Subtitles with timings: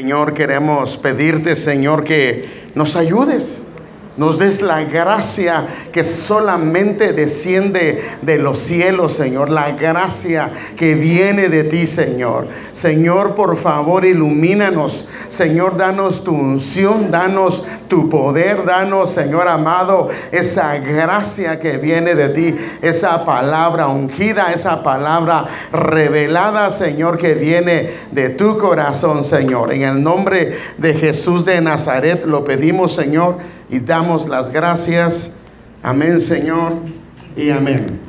[0.00, 3.63] Señor, queremos pedirte, Señor, que nos ayudes
[4.16, 9.50] nos des la gracia que solamente desciende de los cielos, Señor.
[9.50, 12.46] La gracia que viene de ti, Señor.
[12.72, 15.08] Señor, por favor, ilumínanos.
[15.28, 22.28] Señor, danos tu unción, danos tu poder, danos, Señor amado, esa gracia que viene de
[22.28, 29.72] ti, esa palabra ungida, esa palabra revelada, Señor, que viene de tu corazón, Señor.
[29.72, 35.34] En el nombre de Jesús de Nazaret lo pedimos, Señor y damos las gracias.
[35.82, 36.74] Amén, Señor,
[37.34, 38.00] y amén.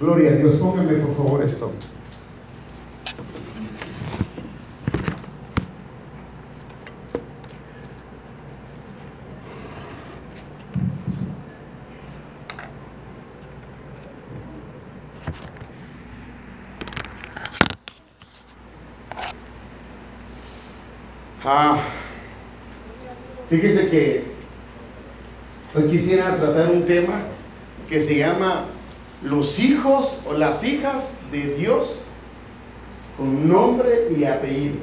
[0.00, 0.56] Gloria a Dios.
[0.56, 1.72] Póngame por favor esto.
[21.44, 21.78] Ah.
[23.48, 24.24] Fíjese que
[25.74, 27.22] hoy quisiera tratar un tema
[27.88, 28.66] que se llama
[29.22, 32.02] los hijos o las hijas de Dios
[33.16, 34.76] con nombre y apellido.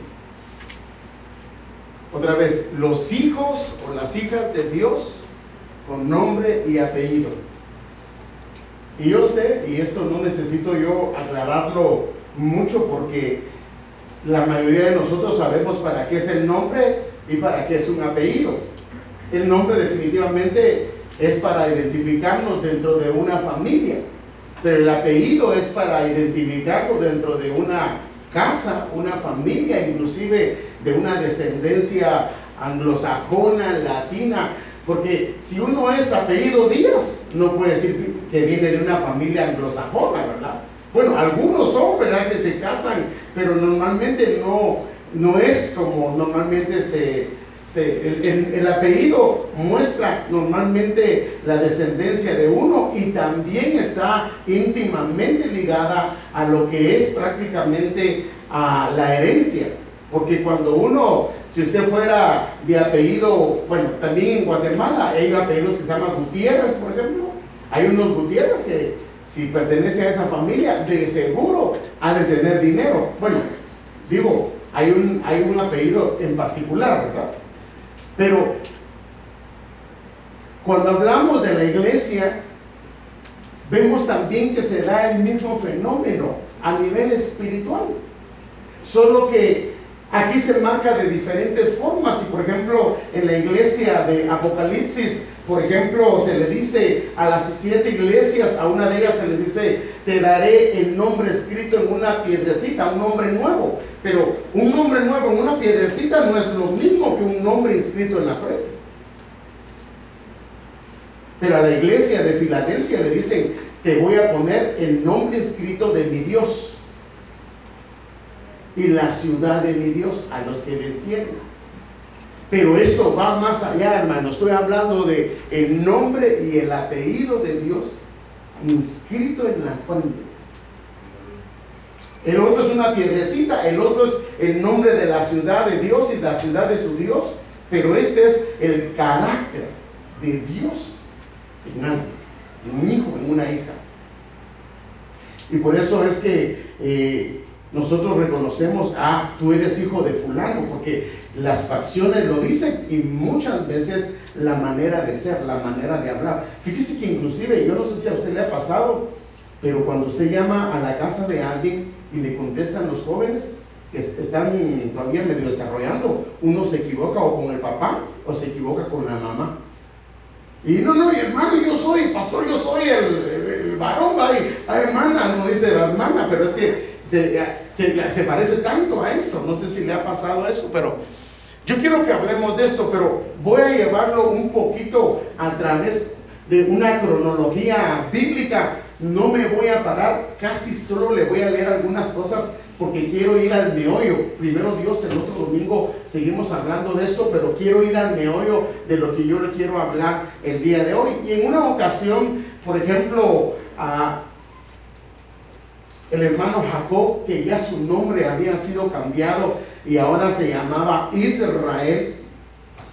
[2.11, 5.21] Otra vez, los hijos o las hijas de Dios
[5.87, 7.29] con nombre y apellido.
[8.97, 13.43] Y yo sé, y esto no necesito yo aclararlo mucho porque
[14.25, 18.01] la mayoría de nosotros sabemos para qué es el nombre y para qué es un
[18.03, 18.59] apellido.
[19.31, 23.95] El nombre definitivamente es para identificarnos dentro de una familia,
[24.61, 27.97] pero el apellido es para identificarnos dentro de una
[28.33, 34.51] casa, una familia, inclusive de una descendencia anglosajona, latina,
[34.85, 40.25] porque si uno es apellido Díaz, no puede decir que viene de una familia anglosajona,
[40.27, 40.61] ¿verdad?
[40.93, 42.29] Bueno, algunos son, ¿verdad?
[42.31, 44.83] Que se casan, pero normalmente no,
[45.15, 47.27] no es como normalmente se,
[47.77, 56.69] el, apellido muestra normalmente la descendencia de uno y también está íntimamente ligada a lo
[56.69, 59.67] que es prácticamente a la herencia.
[60.11, 65.83] Porque cuando uno, si usted fuera de apellido, bueno, también en Guatemala hay apellidos que
[65.83, 67.25] se llaman Gutiérrez, por ejemplo.
[67.71, 73.09] Hay unos Gutiérrez que si pertenece a esa familia, de seguro ha de tener dinero.
[73.19, 73.37] Bueno,
[74.09, 77.31] digo, hay un, apellido en particular, ¿verdad?
[78.17, 78.55] Pero
[80.65, 82.41] cuando hablamos de la iglesia,
[83.71, 87.87] vemos también que se da el mismo fenómeno a nivel espiritual.
[88.83, 89.73] Solo que
[90.11, 92.23] aquí se marca de diferentes formas.
[92.27, 97.57] Y por ejemplo, en la iglesia de Apocalipsis por ejemplo, se le dice a las
[97.59, 101.91] siete iglesias, a una de ellas se le dice, te daré el nombre escrito en
[101.91, 103.79] una piedrecita, un nombre nuevo.
[104.03, 108.19] Pero un nombre nuevo en una piedrecita no es lo mismo que un nombre escrito
[108.19, 108.65] en la frente.
[111.39, 115.91] Pero a la iglesia de Filadelfia le dicen, te voy a poner el nombre escrito
[115.91, 116.77] de mi Dios
[118.75, 121.55] y la ciudad de mi Dios a los que vencieron.
[122.51, 124.29] Pero esto va más allá, hermano.
[124.29, 128.04] Estoy hablando de el nombre y el apellido de Dios
[128.63, 130.23] inscrito en la frente.
[132.25, 136.11] El otro es una piedrecita, el otro es el nombre de la ciudad de Dios
[136.15, 137.25] y la ciudad de su Dios.
[137.69, 139.69] Pero este es el carácter
[140.21, 140.95] de Dios
[141.75, 142.03] en algo,
[142.65, 143.73] en un hijo, en una hija.
[145.51, 147.44] Y por eso es que eh,
[147.75, 153.67] nosotros reconocemos, ah, tú eres hijo de fulano, porque las facciones lo dicen y muchas
[153.67, 156.45] veces la manera de ser, la manera de hablar.
[156.63, 159.09] Fíjese que inclusive, yo no sé si a usted le ha pasado,
[159.61, 163.57] pero cuando usted llama a la casa de alguien y le contestan los jóvenes
[163.91, 164.53] que están
[164.93, 169.15] todavía medio desarrollando, uno se equivoca o con el papá o se equivoca con la
[169.15, 169.57] mamá.
[170.63, 175.35] Y no, no, y hermano, yo soy, pastor, yo soy el, varón, va, y, hermana,
[175.37, 177.39] no dice la hermana, pero es que se,
[177.75, 179.43] se, se parece tanto a eso.
[179.47, 180.97] No sé si le ha pasado eso, pero
[181.65, 186.15] yo quiero que hablemos de esto, pero voy a llevarlo un poquito a través
[186.49, 188.81] de una cronología bíblica.
[188.99, 193.41] No me voy a parar, casi solo le voy a leer algunas cosas porque quiero
[193.41, 194.33] ir al meollo.
[194.37, 198.97] Primero Dios, el otro domingo seguimos hablando de esto, pero quiero ir al meollo de
[198.97, 201.11] lo que yo le quiero hablar el día de hoy.
[201.25, 204.21] Y en una ocasión, por ejemplo, a
[206.11, 212.15] el hermano Jacob, que ya su nombre había sido cambiado y ahora se llamaba Israel,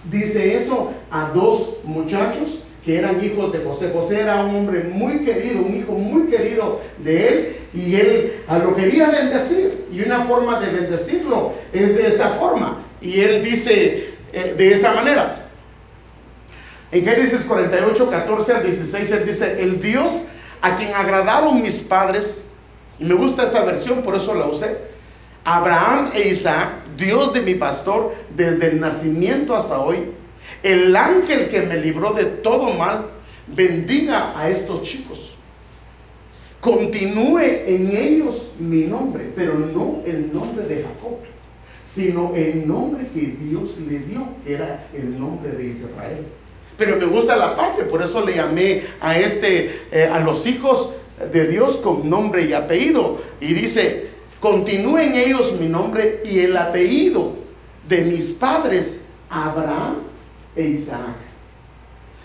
[0.09, 3.91] dice eso a dos muchachos que eran hijos de José.
[3.93, 8.75] José era un hombre muy querido, un hijo muy querido de él, y él lo
[8.75, 9.85] quería bendecir.
[9.91, 12.79] Y una forma de bendecirlo es de esa forma.
[13.01, 15.47] Y él dice eh, de esta manera.
[16.91, 20.25] En Génesis 48, 14 al 16, él dice, el Dios
[20.61, 22.45] a quien agradaron mis padres,
[22.99, 24.77] y me gusta esta versión, por eso la usé,
[25.43, 30.11] Abraham e Isaac, Dios de mi pastor, desde el nacimiento hasta hoy,
[30.61, 33.07] el ángel que me libró de todo mal,
[33.47, 35.33] bendiga a estos chicos.
[36.61, 41.17] Continúe en ellos mi nombre, pero no el nombre de Jacob,
[41.83, 46.25] sino el nombre que Dios le dio, que era el nombre de Israel.
[46.77, 50.93] Pero me gusta la parte, por eso le llamé a este, eh, a los hijos
[51.19, 53.19] de Dios con nombre y apellido.
[53.39, 57.33] Y dice, continúen ellos mi nombre y el apellido
[57.87, 59.97] de mis padres, Abraham
[60.55, 61.15] e Isaac.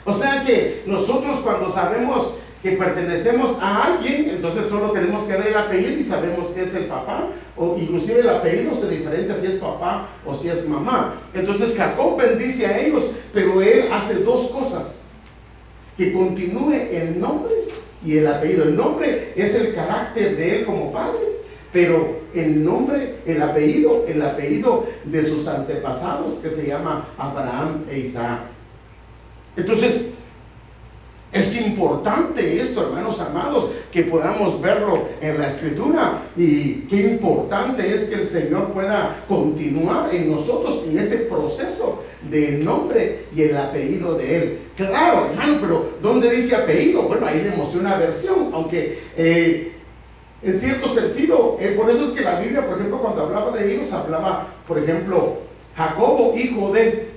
[0.05, 5.49] O sea que nosotros cuando sabemos que pertenecemos a alguien, entonces solo tenemos que ver
[5.49, 9.47] el apellido y sabemos que es el papá, o inclusive el apellido se diferencia si
[9.47, 11.21] es papá o si es mamá.
[11.35, 15.03] Entonces Jacob bendice a ellos, pero él hace dos cosas,
[15.97, 17.55] que continúe el nombre
[18.05, 18.65] y el apellido.
[18.65, 21.21] El nombre es el carácter de él como padre,
[21.73, 27.99] pero el nombre, el apellido, el apellido de sus antepasados que se llama Abraham e
[28.01, 28.41] Isaac.
[29.57, 30.13] Entonces,
[31.33, 38.09] es importante esto, hermanos amados, que podamos verlo en la escritura y qué importante es
[38.09, 44.15] que el Señor pueda continuar en nosotros en ese proceso del nombre y el apellido
[44.15, 44.59] de Él.
[44.77, 47.03] Claro, hermano, pero ¿dónde dice apellido?
[47.03, 49.73] Bueno, ahí le mostré una versión, aunque eh,
[50.43, 53.75] en cierto sentido, eh, por eso es que la Biblia, por ejemplo, cuando hablaba de
[53.75, 55.39] ellos, hablaba, por ejemplo,
[55.77, 57.09] Jacobo, hijo de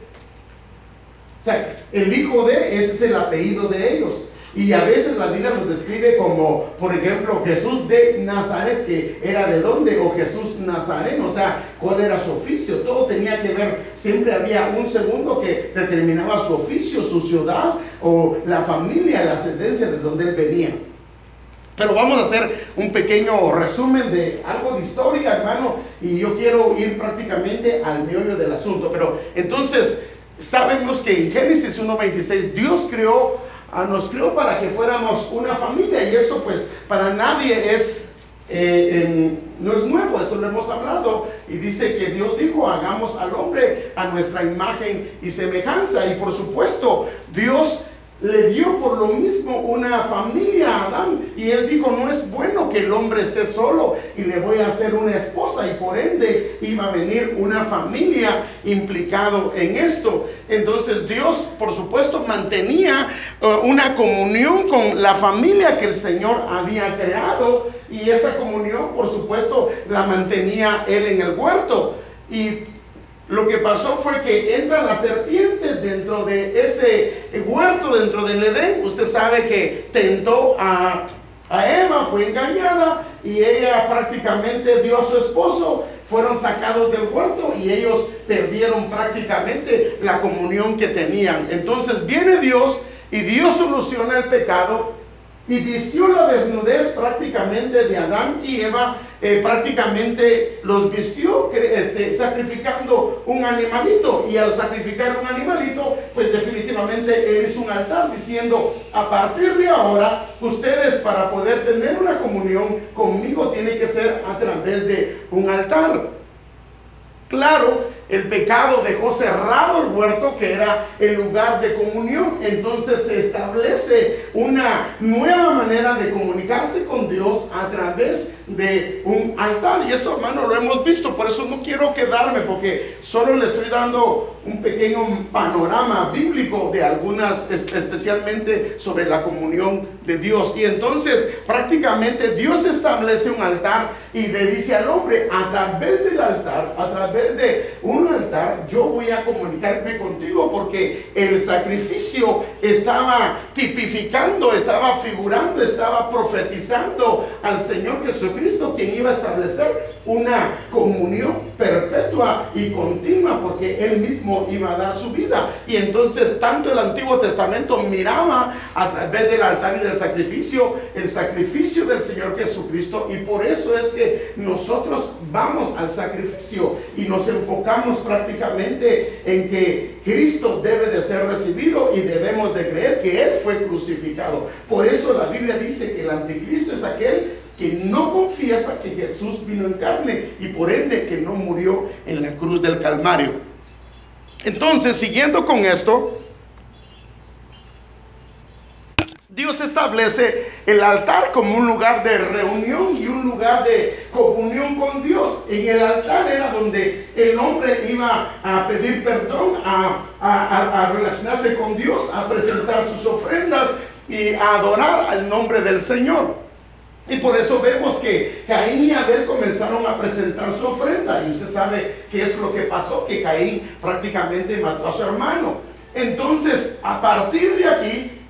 [1.41, 4.13] o sea, el hijo de, ese es el apellido de ellos.
[4.53, 9.47] Y a veces la Biblia los describe como, por ejemplo, Jesús de Nazaret, que era
[9.47, 12.79] de dónde, o Jesús Nazareno, o sea, cuál era su oficio.
[12.79, 18.37] Todo tenía que ver, siempre había un segundo que determinaba su oficio, su ciudad, o
[18.45, 20.75] la familia, la ascendencia de donde él venía.
[21.77, 26.75] Pero vamos a hacer un pequeño resumen de algo de historia, hermano, y yo quiero
[26.77, 28.89] ir prácticamente al meollo del asunto.
[28.91, 30.10] Pero entonces,
[30.41, 33.38] sabemos que en Génesis 1.26 Dios creó,
[33.71, 38.05] ah, nos creó para que fuéramos una familia y eso pues para nadie es,
[38.49, 41.27] eh, no es nuevo, esto lo hemos hablado.
[41.47, 46.35] Y dice que Dios dijo hagamos al hombre a nuestra imagen y semejanza y por
[46.35, 47.85] supuesto Dios
[48.21, 51.21] le dio por lo mismo una familia a Adán.
[51.35, 54.68] Y él dijo, no es bueno que el hombre esté solo y le voy a
[54.68, 55.68] hacer una esposa.
[55.68, 60.29] Y por ende iba a venir una familia implicado en esto.
[60.50, 63.07] Entonces Dios, por supuesto, mantenía
[63.41, 67.69] uh, una comunión con la familia que el Señor había creado.
[67.89, 71.95] Y esa comunión, por supuesto, la mantenía él en el huerto.
[72.29, 72.59] Y
[73.31, 78.83] lo que pasó fue que entra la serpiente dentro de ese huerto, dentro del Edén.
[78.83, 81.07] Usted sabe que tentó a,
[81.50, 85.88] Eva, fue engañada y ella prácticamente dio a su esposo.
[86.07, 91.48] Fueron sacados del huerto y ellos perdieron prácticamente la comunión que tenían.
[91.51, 92.81] Entonces viene Dios
[93.12, 94.92] y Dios soluciona el pecado
[95.47, 103.23] y vistió la desnudez prácticamente de Adán y Eva, eh, prácticamente los vistió este, sacrificando
[103.25, 104.27] un animalito.
[104.31, 110.27] Y al sacrificar un animalito, pues definitivamente hizo un altar diciendo, a partir de ahora,
[110.39, 116.07] ustedes para poder tener una comunión conmigo tiene que ser a través de un altar.
[117.27, 122.39] Claro, el pecado dejó cerrado el huerto que era el lugar de comunión.
[122.41, 129.85] Entonces se establece una nueva manera de comunicarse con Dios a través de un altar.
[129.87, 131.15] Y eso, hermano, lo hemos visto.
[131.15, 136.83] Por eso no quiero quedarme porque solo le estoy dando un pequeño panorama bíblico de
[136.83, 140.53] algunas, especialmente sobre la comunión de Dios.
[140.57, 146.19] Y entonces prácticamente Dios establece un altar y le dice al hombre, a través del
[146.19, 153.37] altar, a través de un altar, yo voy a comunicarme contigo porque el sacrificio estaba
[153.53, 162.49] tipificando, estaba figurando, estaba profetizando al Señor Jesucristo, quien iba a establecer una comunión perpetua
[162.55, 165.51] y continua porque Él mismo iba a dar su vida.
[165.67, 171.07] Y entonces tanto el Antiguo Testamento miraba a través del altar y del sacrificio, el
[171.07, 173.09] sacrificio del Señor Jesucristo.
[173.11, 180.00] Y por eso es que nosotros vamos al sacrificio y nos enfocamos prácticamente en que
[180.04, 184.50] Cristo debe de ser recibido y debemos de creer que Él fue crucificado.
[184.68, 189.45] Por eso la Biblia dice que el anticristo es aquel que no confiesa que Jesús
[189.45, 193.33] vino en carne y por ende que no murió en la cruz del Calvario.
[194.44, 196.19] Entonces, siguiendo con esto,
[199.33, 205.02] Dios establece el altar como un lugar de reunión y un lugar de comunión con
[205.04, 205.45] Dios.
[205.50, 212.14] En el altar era donde el hombre iba a pedir perdón, a, relacionarse con Dios,
[212.14, 213.69] a presentar sus ofrendas
[214.09, 216.35] y a adorar al nombre del Señor.
[217.07, 221.23] Y por eso vemos que Caín y Abel comenzaron a presentar su ofrenda.
[221.26, 225.61] Y usted sabe qué es lo que pasó, que Caín prácticamente mató a su hermano.
[225.94, 228.20] Entonces, a partir de aquí,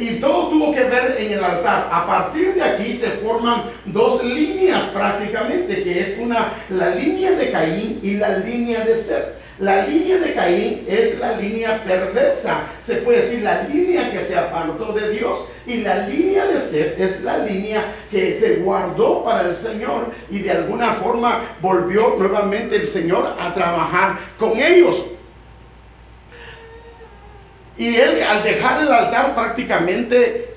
[0.00, 1.88] y todo tuvo que ver en el altar.
[1.92, 7.50] A partir de aquí se forman dos líneas prácticamente, que es una, la línea de
[7.50, 9.38] Caín y la línea de Seth.
[9.58, 14.38] La línea de Caín es la línea perversa, se puede decir la línea que se
[14.38, 19.48] apartó de Dios y la línea de Seth es la línea que se guardó para
[19.48, 25.04] el Señor y de alguna forma volvió nuevamente el Señor a trabajar con ellos.
[27.78, 30.54] Y él al dejar el altar prácticamente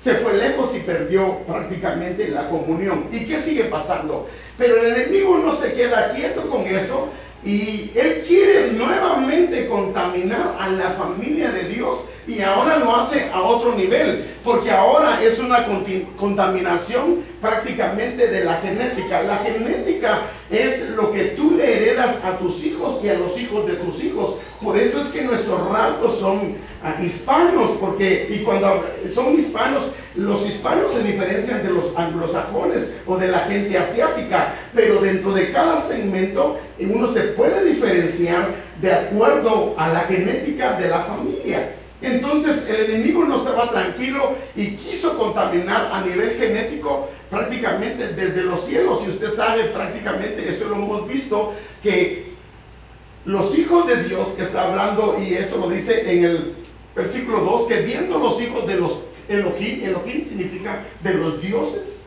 [0.00, 3.08] se fue lejos y perdió prácticamente la comunión.
[3.12, 4.28] ¿Y qué sigue pasando?
[4.56, 7.08] Pero el enemigo no se queda quieto con eso
[7.44, 13.42] y él quiere nuevamente contaminar a la familia de Dios y ahora lo hace a
[13.42, 15.66] otro nivel, porque ahora es una
[16.16, 19.22] contaminación prácticamente de la genética.
[19.22, 23.66] La genética es lo que tú le heredas a tus hijos y a los hijos
[23.66, 24.36] de tus hijos.
[24.62, 30.46] Por eso es que nuestros rasgos son ah, hispanos, porque y cuando son hispanos, los
[30.46, 35.80] hispanos se diferencian de los anglosajones o de la gente asiática, pero dentro de cada
[35.80, 38.48] segmento uno se puede diferenciar
[38.80, 41.81] de acuerdo a la genética de la familia.
[42.02, 48.66] Entonces el enemigo no estaba tranquilo y quiso contaminar a nivel genético prácticamente desde los
[48.66, 49.02] cielos.
[49.06, 52.32] Y usted sabe prácticamente, eso lo hemos visto, que
[53.24, 56.54] los hijos de Dios que está hablando, y eso lo dice en el
[56.94, 62.02] versículo 2, que viendo los hijos de los Elohim, Elohim significa de los dioses,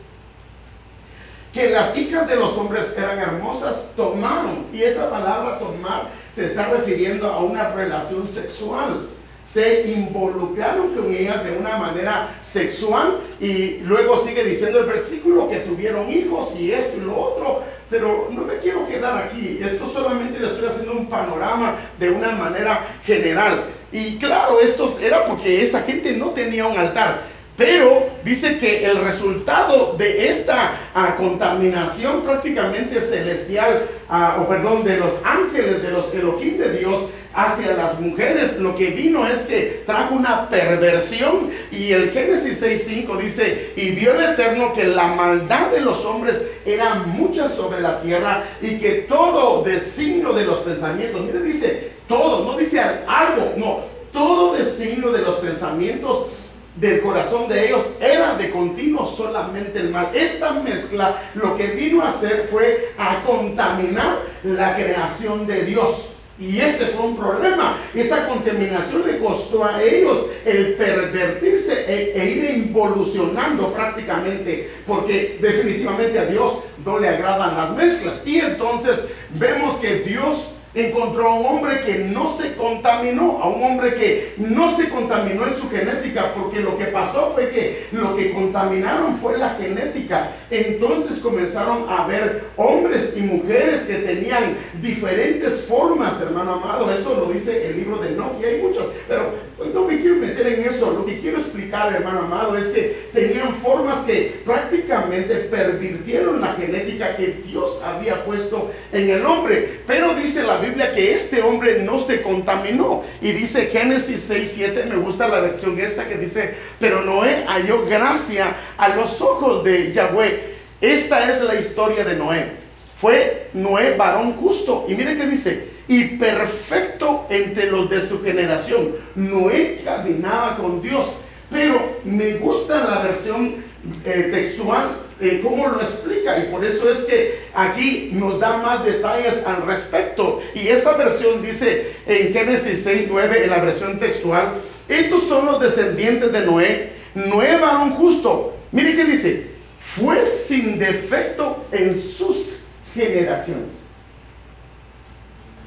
[1.54, 6.68] que las hijas de los hombres eran hermosas, tomaron, y esa palabra tomar se está
[6.68, 9.08] refiriendo a una relación sexual
[9.46, 15.60] se involucraron con ella de una manera sexual y luego sigue diciendo el versículo que
[15.60, 20.40] tuvieron hijos y esto y lo otro, pero no me quiero quedar aquí, esto solamente
[20.40, 23.66] le estoy haciendo un panorama de una manera general.
[23.92, 27.36] Y claro, esto era porque esta gente no tenía un altar.
[27.56, 34.98] Pero dice que el resultado de esta ah, contaminación prácticamente celestial, ah, o perdón, de
[34.98, 39.82] los ángeles, de los Elohim de Dios hacia las mujeres, lo que vino es que
[39.84, 41.50] trajo una perversión.
[41.70, 46.44] Y el Génesis 6.5 dice, y vio el Eterno que la maldad de los hombres
[46.64, 52.44] era mucha sobre la tierra y que todo designio de los pensamientos, mire, dice todo,
[52.44, 53.80] no dice algo, no,
[54.12, 56.28] todo designio de los pensamientos
[56.76, 60.10] del corazón de ellos era de continuo solamente el mal.
[60.14, 66.15] Esta mezcla lo que vino a hacer fue a contaminar la creación de Dios.
[66.38, 67.78] Y ese fue un problema.
[67.94, 76.18] Esa contaminación le costó a ellos el pervertirse e, e, ir involucionando prácticamente, porque definitivamente
[76.18, 78.26] a Dios no le agradan las mezclas.
[78.26, 79.06] Y entonces
[79.38, 84.34] vemos que Dios encontró a un hombre que no se contaminó, a un hombre que
[84.36, 89.16] no se contaminó en su genética, porque lo que pasó fue que lo que contaminaron
[89.16, 90.32] fue la genética.
[90.50, 96.92] Entonces comenzaron a ver hombres y mujeres que tenían diferentes formas, hermano amado.
[96.92, 99.32] Eso lo dice el libro de No, y hay muchos, pero
[99.72, 100.92] no me quiero meter en eso.
[100.92, 107.16] Lo que quiero explicar, hermano amado, es que tenían formas que prácticamente pervirtieron la genética
[107.16, 109.80] que Dios había puesto en el hombre.
[109.86, 113.04] Pero dice la Biblia que este hombre no se contaminó.
[113.20, 117.86] Y dice Génesis 6, 7, me gusta la lección esta que dice, pero Noé halló
[117.86, 120.54] gracia a los ojos de Yahweh.
[120.80, 122.52] Esta es la historia de Noé.
[122.94, 124.86] Fue Noé varón justo.
[124.88, 128.94] Y mire que dice, y perfecto entre los de su generación.
[129.14, 131.06] Noé caminaba con Dios.
[131.50, 133.64] Pero me gusta la versión
[134.04, 136.38] eh, textual, eh, cómo lo explica.
[136.38, 140.40] Y por eso es que aquí nos da más detalles al respecto.
[140.54, 145.60] Y esta versión dice en Génesis 6, 9, en la versión textual, estos son los
[145.60, 146.92] descendientes de Noé.
[147.14, 148.56] Noé varón justo.
[148.72, 153.68] Mire que dice, fue sin defecto en sus generaciones.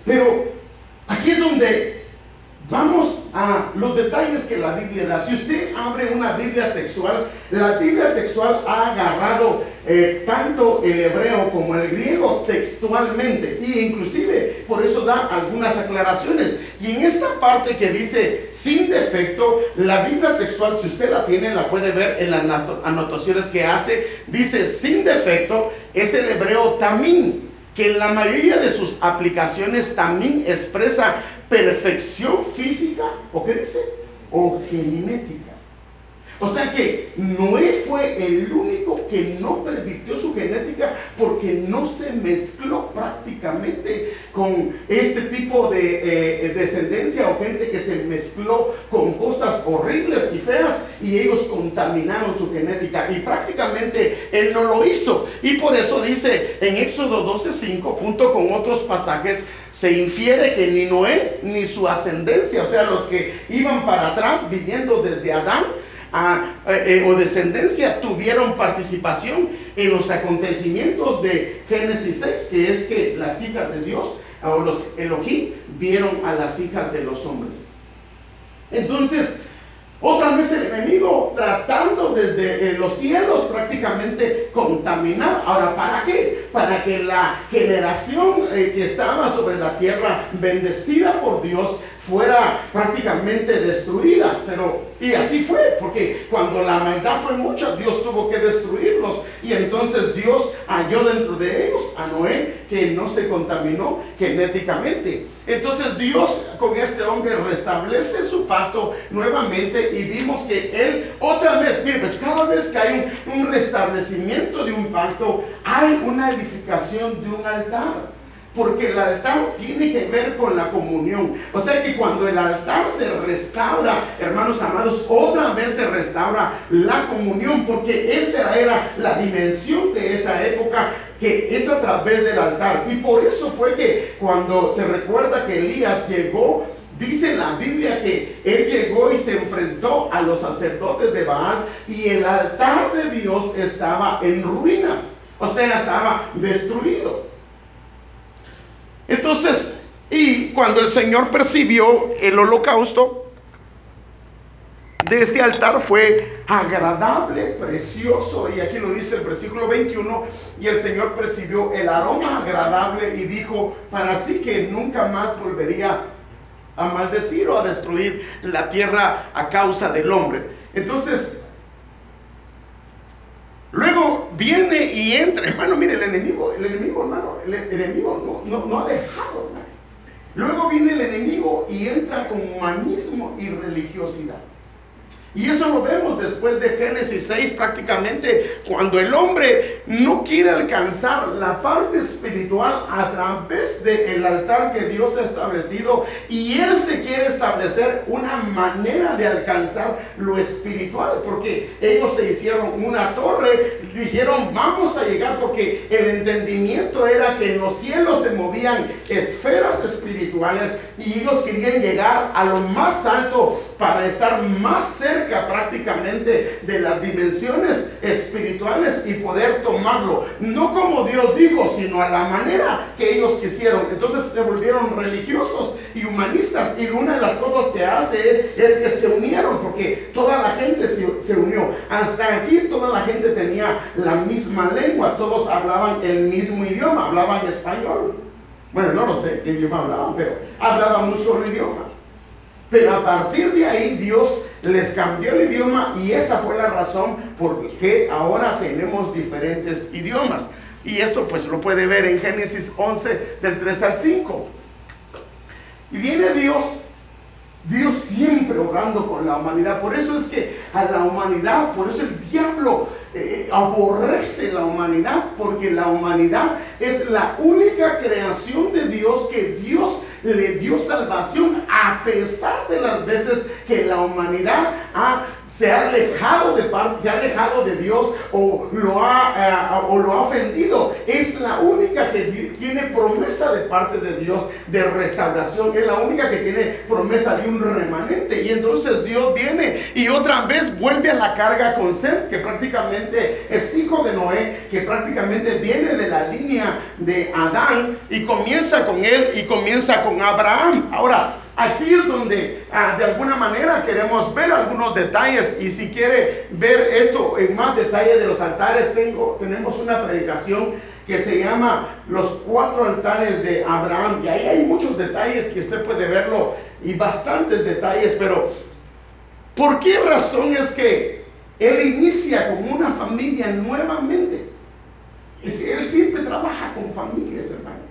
[0.06, 0.46] Pero
[1.08, 1.99] aquí es donde
[2.70, 5.26] Vamos a los detalles que la Biblia da.
[5.26, 11.50] Si usted abre una Biblia textual, la Biblia textual ha agarrado eh, tanto el hebreo
[11.50, 16.62] como el griego textualmente e inclusive por eso da algunas aclaraciones.
[16.80, 21.56] Y en esta parte que dice sin defecto, la Biblia textual, si usted la tiene,
[21.56, 22.44] la puede ver en las
[22.84, 27.49] anotaciones que hace, dice sin defecto, es el hebreo tamín
[27.80, 31.16] que en la mayoría de sus aplicaciones también expresa
[31.48, 33.80] perfección física, ¿o qué dice?
[34.30, 35.54] O genética.
[36.42, 42.14] O sea que Noé fue el único que no permitió su genética porque no se
[42.14, 49.64] mezcló prácticamente con este tipo de eh, descendencia o gente que se mezcló con cosas
[49.66, 55.28] horribles y feas y ellos contaminaron su genética y prácticamente él no lo hizo.
[55.42, 60.86] Y por eso dice en Éxodo 12:5 junto con otros pasajes se infiere que ni
[60.86, 65.66] Noé ni su ascendencia, o sea, los que iban para atrás viviendo desde Adán,
[66.68, 73.42] eh, o descendencia tuvieron participación en los acontecimientos de Génesis 6, que es que las
[73.42, 77.66] hijas de Dios, o los Elohim, vieron a las hijas de los hombres.
[78.72, 79.42] Entonces,
[80.02, 85.44] otra vez el enemigo tratando desde eh, los cielos prácticamente contaminar.
[85.46, 86.48] Ahora, ¿para qué?
[86.54, 93.60] Para que la generación eh, que estaba sobre la tierra, bendecida por Dios, fuera prácticamente
[93.60, 94.42] destruida.
[94.46, 99.22] Pero, y así fue, porque cuando la maldad fue mucha, Dios tuvo que destruirlos.
[99.42, 105.28] Y entonces Dios halló dentro de ellos a Noé que no se contaminó genéticamente.
[105.48, 111.84] Entonces Dios con este hombre restablece su pacto nuevamente y vimos que él otra vez,
[111.84, 117.22] mire, pues cada vez que hay un, un restablecimiento de un pacto, hay una edificación
[117.24, 118.19] de un altar.
[118.56, 121.36] Porque el altar tiene que ver con la comunión.
[121.54, 127.08] O sea que cuando el altar se restaura, hermanos amados, otra vez se restaura la
[127.08, 127.66] comunión.
[127.66, 132.86] Porque esa era la dimensión de esa época que es a través del altar.
[132.90, 136.66] Y por eso fue que cuando se recuerda que Elías llegó
[137.00, 142.10] Dice la Biblia que él llegó y se enfrentó a los sacerdotes de Baal y
[142.10, 147.29] el altar de Dios estaba en ruinas, o sea, estaba destruido.
[149.10, 149.74] Entonces,
[150.12, 153.26] y cuando el Señor percibió el holocausto
[155.10, 160.26] de este altar fue agradable, precioso, y aquí lo dice el versículo 21,
[160.62, 166.02] y el Señor percibió el aroma agradable y dijo para sí que nunca más volvería
[166.76, 170.44] a maldecir o a destruir la tierra a causa del hombre.
[170.76, 171.40] Entonces,
[173.72, 178.80] Luego viene y entra, hermano, mire, el enemigo, el enemigo, hermano, el, enemigo no, no,
[178.80, 179.50] ha dejado.
[180.36, 184.40] Luego viene el enemigo y entra con humanismo y religiosidad.
[185.36, 191.28] Y eso lo vemos después de Génesis 6 prácticamente, cuando el hombre no quiere alcanzar
[191.30, 197.28] la parte espiritual a través del altar que Dios ha establecido y él se quiere
[197.28, 204.98] establecer una manera de alcanzar lo espiritual, porque ellos se hicieron una torre, dijeron vamos
[204.98, 211.20] a llegar porque el entendimiento era que en los cielos se movían esferas espirituales y
[211.20, 217.98] ellos querían llegar a lo más alto para estar más cerca prácticamente de las dimensiones
[218.02, 223.82] espirituales y poder tomarlo, no como Dios dijo, sino a la manera que ellos quisieron.
[223.92, 228.90] Entonces se volvieron religiosos y humanistas y una de las cosas que hace es que
[228.90, 231.72] se unieron porque toda la gente se, se unió.
[231.90, 237.48] Hasta aquí toda la gente tenía la misma lengua, todos hablaban el mismo idioma, hablaban
[237.48, 238.16] español.
[238.72, 241.90] Bueno, no lo sé qué idioma hablaban, pero hablaban un solo idioma.
[242.70, 247.16] Pero a partir de ahí Dios les cambió el idioma y esa fue la razón
[247.38, 250.50] por qué ahora tenemos diferentes idiomas.
[250.84, 254.48] Y esto pues lo puede ver en Génesis 11 del 3 al 5.
[255.92, 256.86] Y viene Dios,
[257.66, 259.82] Dios siempre obrando con la humanidad.
[259.82, 265.26] Por eso es que a la humanidad, por eso el diablo eh, aborrece la humanidad,
[265.38, 272.04] porque la humanidad es la única creación de Dios que Dios le dio salvación a
[272.04, 274.74] pesar de las veces que la humanidad
[275.50, 276.64] se ha alejado de
[277.02, 280.96] se ha alejado de Dios o lo ha, eh, o lo ha ofendido.
[281.08, 285.76] Es la única que tiene promesa de parte de Dios de restauración.
[285.76, 288.42] Es la única que tiene promesa de un remanente.
[288.44, 293.48] Y entonces Dios viene y otra vez vuelve a la carga con Seth, que prácticamente
[293.50, 299.04] es hijo de Noé, que prácticamente viene de la línea de Adán y comienza con
[299.04, 300.90] él y comienza con Abraham.
[300.92, 306.48] Ahora, Aquí es donde ah, de alguna manera queremos ver algunos detalles y si quiere
[306.52, 312.44] ver esto en más detalle de los altares, tenemos una predicación que se llama Los
[312.48, 314.22] cuatro altares de Abraham.
[314.24, 318.50] Y ahí hay muchos detalles que usted puede verlo y bastantes detalles, pero
[319.54, 321.26] ¿por qué razón es que
[321.60, 324.46] él inicia con una familia nuevamente?
[325.44, 327.89] Él siempre trabaja con familias, hermano.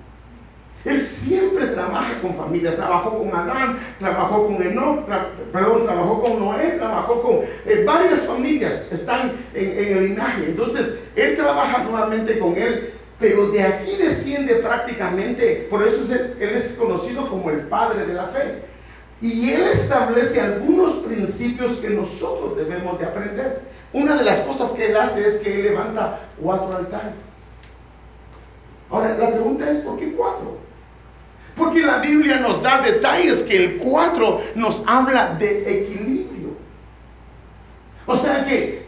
[0.84, 5.06] Él siempre trabaja con familias, trabajó con Adán, trabajó con Enoch,
[5.52, 10.44] perdón, trabajó con Noé, trabajó con eh, varias familias, están en, el linaje.
[10.46, 16.76] Entonces, él trabaja nuevamente con él, pero de aquí desciende prácticamente, por eso él es
[16.78, 18.62] conocido como el padre de la fe.
[19.20, 23.62] Y él establece algunos principios que nosotros debemos de aprender.
[23.92, 27.14] Una de las cosas que él hace es que él levanta cuatro altares.
[28.88, 30.67] Ahora, la pregunta es, ¿por qué cuatro?
[31.58, 36.56] Porque la Biblia nos da detalles que el 4 nos habla de equilibrio.
[38.06, 38.84] O sea que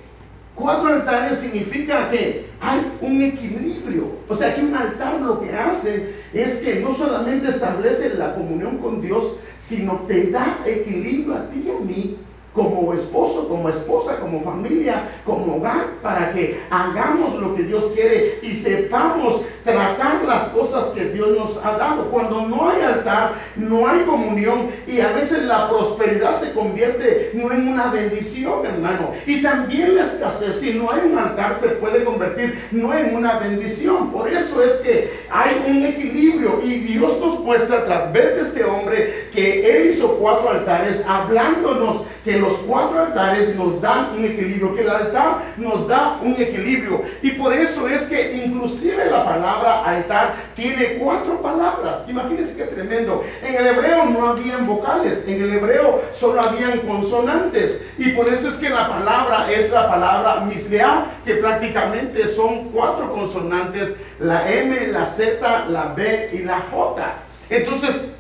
[0.55, 4.13] cuatro altares significa que hay un equilibrio.
[4.29, 8.79] O sea que un altar lo que hace es que no solamente establece la comunión
[8.79, 12.19] con Dios, sino te da equilibrio a ti y a mí
[12.55, 18.41] como esposo, como esposa, como familia, como hogar, para que hagamos lo que Dios quiere
[18.43, 22.11] y sepamos tratar las cosas que Dios nos ha dado.
[22.11, 27.53] Cuando no hay altar, no hay comunión y a veces la prosperidad se convierte no
[27.53, 29.13] en una bendición, hermano.
[29.27, 33.39] Y también la escasez, si no hay un altar, se puede convertir no en una
[33.39, 34.11] bendición.
[34.11, 38.65] Por eso es que hay un equilibrio y Dios nos muestra a través de este
[38.65, 44.75] hombre que él hizo cuatro altares hablándonos que los cuatro altares nos dan un equilibrio,
[44.75, 47.03] que el altar nos da un equilibrio.
[47.23, 52.07] Y por eso es que inclusive la palabra altar tiene cuatro palabras.
[52.09, 53.25] Imagínense qué tremendo.
[53.43, 57.87] En el hebreo no habían vocales, en el hebreo solo habían consonantes.
[57.99, 63.13] Y por eso es que la palabra es la palabra misbea, que prácticamente son cuatro
[63.13, 67.15] consonantes, la M, la Z, la B y la J.
[67.51, 68.11] Entonces,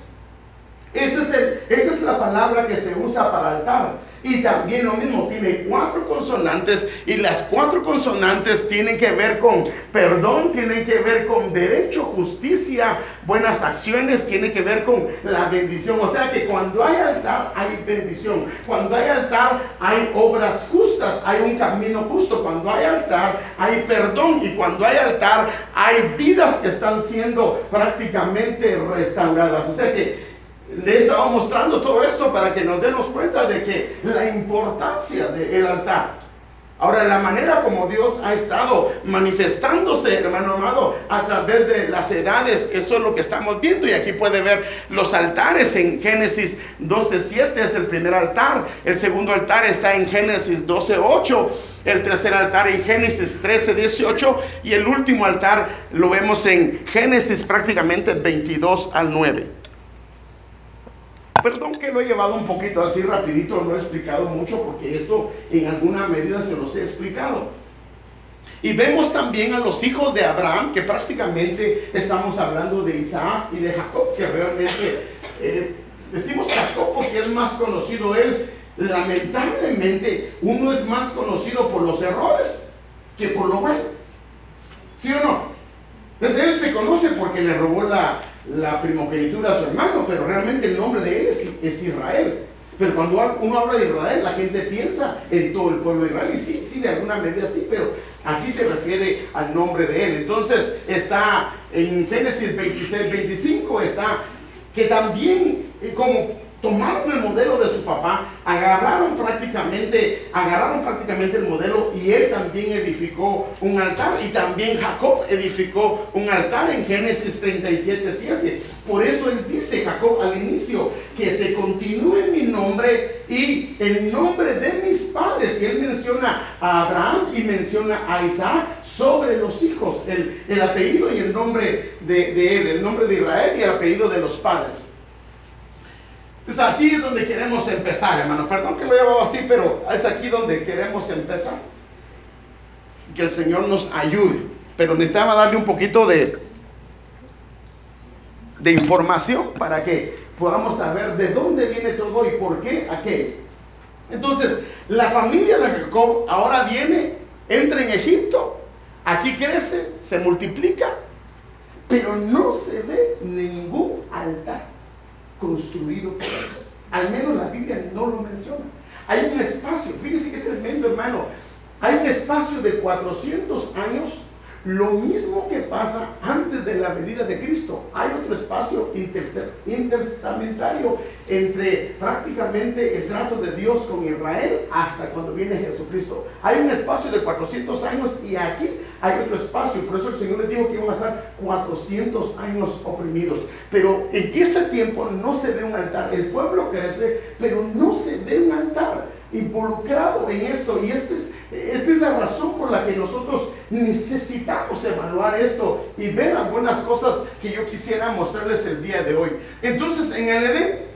[0.92, 1.22] esa
[1.68, 4.09] es, la palabra que se usa para altar.
[4.22, 9.64] Y también lo mismo, tiene cuatro consonantes y las cuatro consonantes tienen que ver con
[9.92, 15.98] perdón, tienen que ver con derecho, justicia, buenas acciones, tiene que ver con la bendición.
[16.00, 18.44] O sea que cuando hay altar hay bendición.
[18.66, 22.42] Cuando hay altar hay obras justas, hay un camino justo.
[22.42, 28.76] Cuando hay altar hay perdón y cuando hay altar hay vidas que están siendo prácticamente
[28.94, 29.68] restauradas.
[29.68, 30.29] O sea que
[30.84, 35.66] le estaba mostrando todo esto para que nos demos cuenta de que la importancia del
[35.66, 36.20] altar.
[36.80, 42.70] Ahora, la manera como Dios ha estado manifestándose, hermano amado, a través de las edades,
[42.72, 43.86] eso es lo que estamos viendo.
[43.86, 48.66] Y aquí puede ver los altares en Génesis 12.7 es el primer altar.
[48.86, 51.48] El segundo altar está en Génesis 12.8.
[51.84, 54.36] El tercer altar en Génesis 13.18.
[54.62, 59.59] Y el último altar lo vemos en Génesis prácticamente 22 al 9.
[61.42, 65.32] Perdón que lo he llevado un poquito así rapidito, no he explicado mucho porque esto
[65.50, 67.48] en alguna medida se los he explicado.
[68.62, 73.60] Y vemos también a los hijos de Abraham, que prácticamente estamos hablando de Isaac y
[73.60, 75.06] de Jacob, que realmente
[75.40, 75.76] eh,
[76.12, 78.50] decimos Jacob porque es más conocido él.
[78.76, 82.72] Lamentablemente uno es más conocido por los errores
[83.16, 83.80] que por lo bueno.
[84.98, 85.42] ¿Sí o no?
[86.20, 90.66] Entonces él se conoce porque le robó la, la primogenitura a su hermano, pero realmente
[90.66, 91.26] el nombre de él
[91.62, 92.46] es, Israel.
[92.78, 96.30] Pero cuando uno habla de Israel, la gente piensa en todo el pueblo de Israel.
[96.32, 100.14] Y sí, sí, de alguna medida sí, pero aquí se refiere al nombre de él.
[100.22, 104.24] Entonces está en Génesis 26, 25, está
[104.74, 111.48] que también eh, como tomaron el modelo de su papá, agarraron prácticamente, agarraron prácticamente el
[111.48, 117.40] modelo y él también edificó un altar y también Jacob edificó un altar en Génesis
[117.40, 118.62] 37, 7.
[118.86, 124.54] Por eso él dice, Jacob al inicio, que se continúe mi nombre y el nombre
[124.54, 125.60] de mis padres.
[125.62, 131.18] Y él menciona a Abraham y menciona a Isaac sobre los hijos, el, apellido y
[131.18, 134.89] el nombre de, de él, el nombre de Israel y el apellido de los padres.
[136.46, 138.48] Es aquí donde queremos empezar, hermano.
[138.48, 141.54] Perdón que lo he llevado así, pero es aquí donde queremos empezar.
[143.14, 144.46] Que el Señor nos ayude.
[144.76, 146.38] Pero necesitamos darle un poquito de,
[148.58, 153.34] de información para que podamos saber de dónde viene todo y por qué aquello.
[154.10, 157.14] Entonces, la familia de Jacob ahora viene,
[157.48, 158.58] entra en Egipto,
[159.04, 160.88] aquí crece, se multiplica,
[161.86, 164.79] pero no se ve ningún altar
[165.40, 166.66] construido por ellos.
[166.90, 168.64] Al menos la Biblia no lo menciona.
[169.08, 171.26] Hay un espacio, fíjese qué tremendo hermano,
[171.80, 174.20] hay un espacio de 400 años
[174.64, 177.84] lo mismo que pasa antes de la venida de Cristo.
[177.94, 178.90] Hay otro espacio
[179.66, 186.26] interstamentario entre prácticamente el trato de Dios con Israel hasta cuando viene Jesucristo.
[186.42, 188.68] Hay un espacio de 400 años y aquí
[189.00, 189.80] hay otro espacio.
[189.86, 193.38] Por eso el Señor les dijo que iban a estar 400 años oprimidos.
[193.70, 196.12] Pero en ese tiempo no se ve un altar.
[196.12, 200.82] El pueblo crece, pero no se ve un altar involucrado en esto.
[200.84, 206.08] Y esta es, esta es la razón por la que nosotros necesitamos evaluar esto y
[206.08, 209.30] ver algunas cosas que yo quisiera mostrarles el día de hoy.
[209.62, 210.90] Entonces, en el Edén,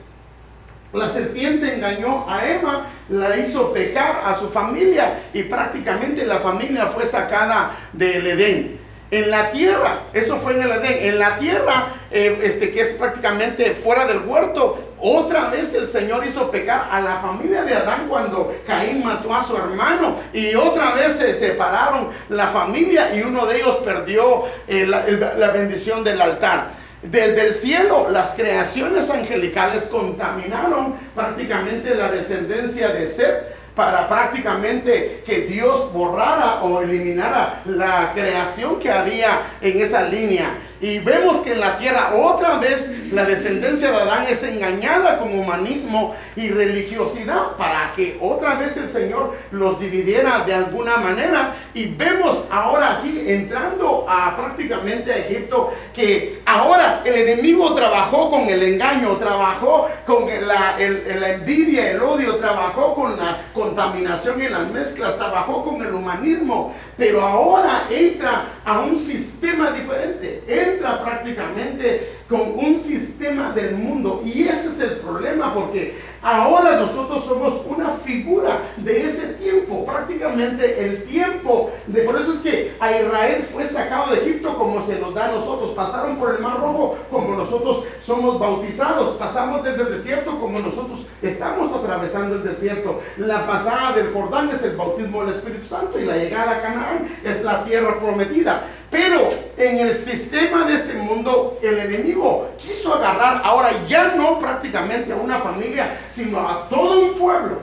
[0.93, 6.85] la serpiente engañó a Eva, la hizo pecar a su familia y prácticamente la familia
[6.85, 8.84] fue sacada del Edén.
[9.15, 12.89] En la tierra, eso fue en el Edén, en la tierra, eh, este, que es
[12.95, 18.07] prácticamente fuera del huerto, otra vez el Señor hizo pecar a la familia de Adán
[18.09, 20.17] cuando Caín mató a su hermano.
[20.33, 26.03] Y otra vez se separaron la familia y uno de ellos perdió eh, la, bendición
[26.03, 26.71] del altar.
[27.01, 35.41] Desde el cielo las creaciones angelicales contaminaron prácticamente la descendencia de Seth para prácticamente que
[35.41, 40.57] Dios borrara o eliminara la creación que había en esa línea.
[40.81, 45.37] Y vemos que en la tierra otra vez la descendencia de Adán es engañada con
[45.37, 51.55] humanismo y religiosidad para que otra vez el Señor los dividiera de alguna manera.
[51.73, 58.41] Y vemos ahora aquí entrando a prácticamente a Egipto que ahora el enemigo trabajó con
[58.41, 64.69] el engaño, trabajó con la, la envidia, el odio, trabajó con la contaminación y las
[64.71, 72.57] mezclas, trabajó con el humanismo, pero ahora entra a un sistema diferente entra prácticamente con
[72.57, 74.21] un sistema del mundo.
[74.25, 80.83] Y ese es el problema porque ahora nosotros somos una figura de ese tiempo, prácticamente
[80.83, 81.71] el tiempo.
[82.05, 85.31] Por eso es que a Israel fue sacado de Egipto como se nos da a
[85.33, 85.71] nosotros.
[85.75, 89.17] Pasaron por el Mar Rojo como nosotros somos bautizados.
[89.17, 93.01] Pasamos desde el desierto como nosotros estamos atravesando el desierto.
[93.17, 96.84] La pasada del Jordán es el bautismo del Espíritu Santo y la llegada a Canaán
[97.23, 98.65] es la tierra prometida.
[98.91, 105.11] Pero en el sistema de este mundo, el enemigo quiso agarrar ahora ya no prácticamente
[105.11, 107.59] a una familia, sino a todo un pueblo.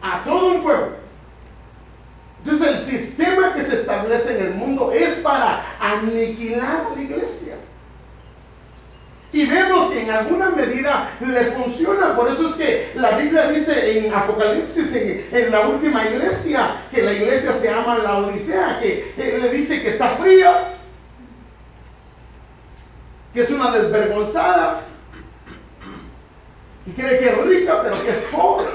[0.00, 1.02] A todo un pueblo.
[2.44, 7.54] Entonces el sistema que se establece en el mundo es para aniquilar a la iglesia.
[9.32, 12.14] Y vemos que en alguna medida le funciona.
[12.14, 17.14] Por eso es que la Biblia dice en Apocalipsis, en, la última iglesia, que la
[17.14, 20.74] iglesia se llama la Odisea, que le dice que está fría,
[23.32, 24.82] que es una desvergonzada,
[26.84, 28.66] y cree que es rica, pero que es pobre.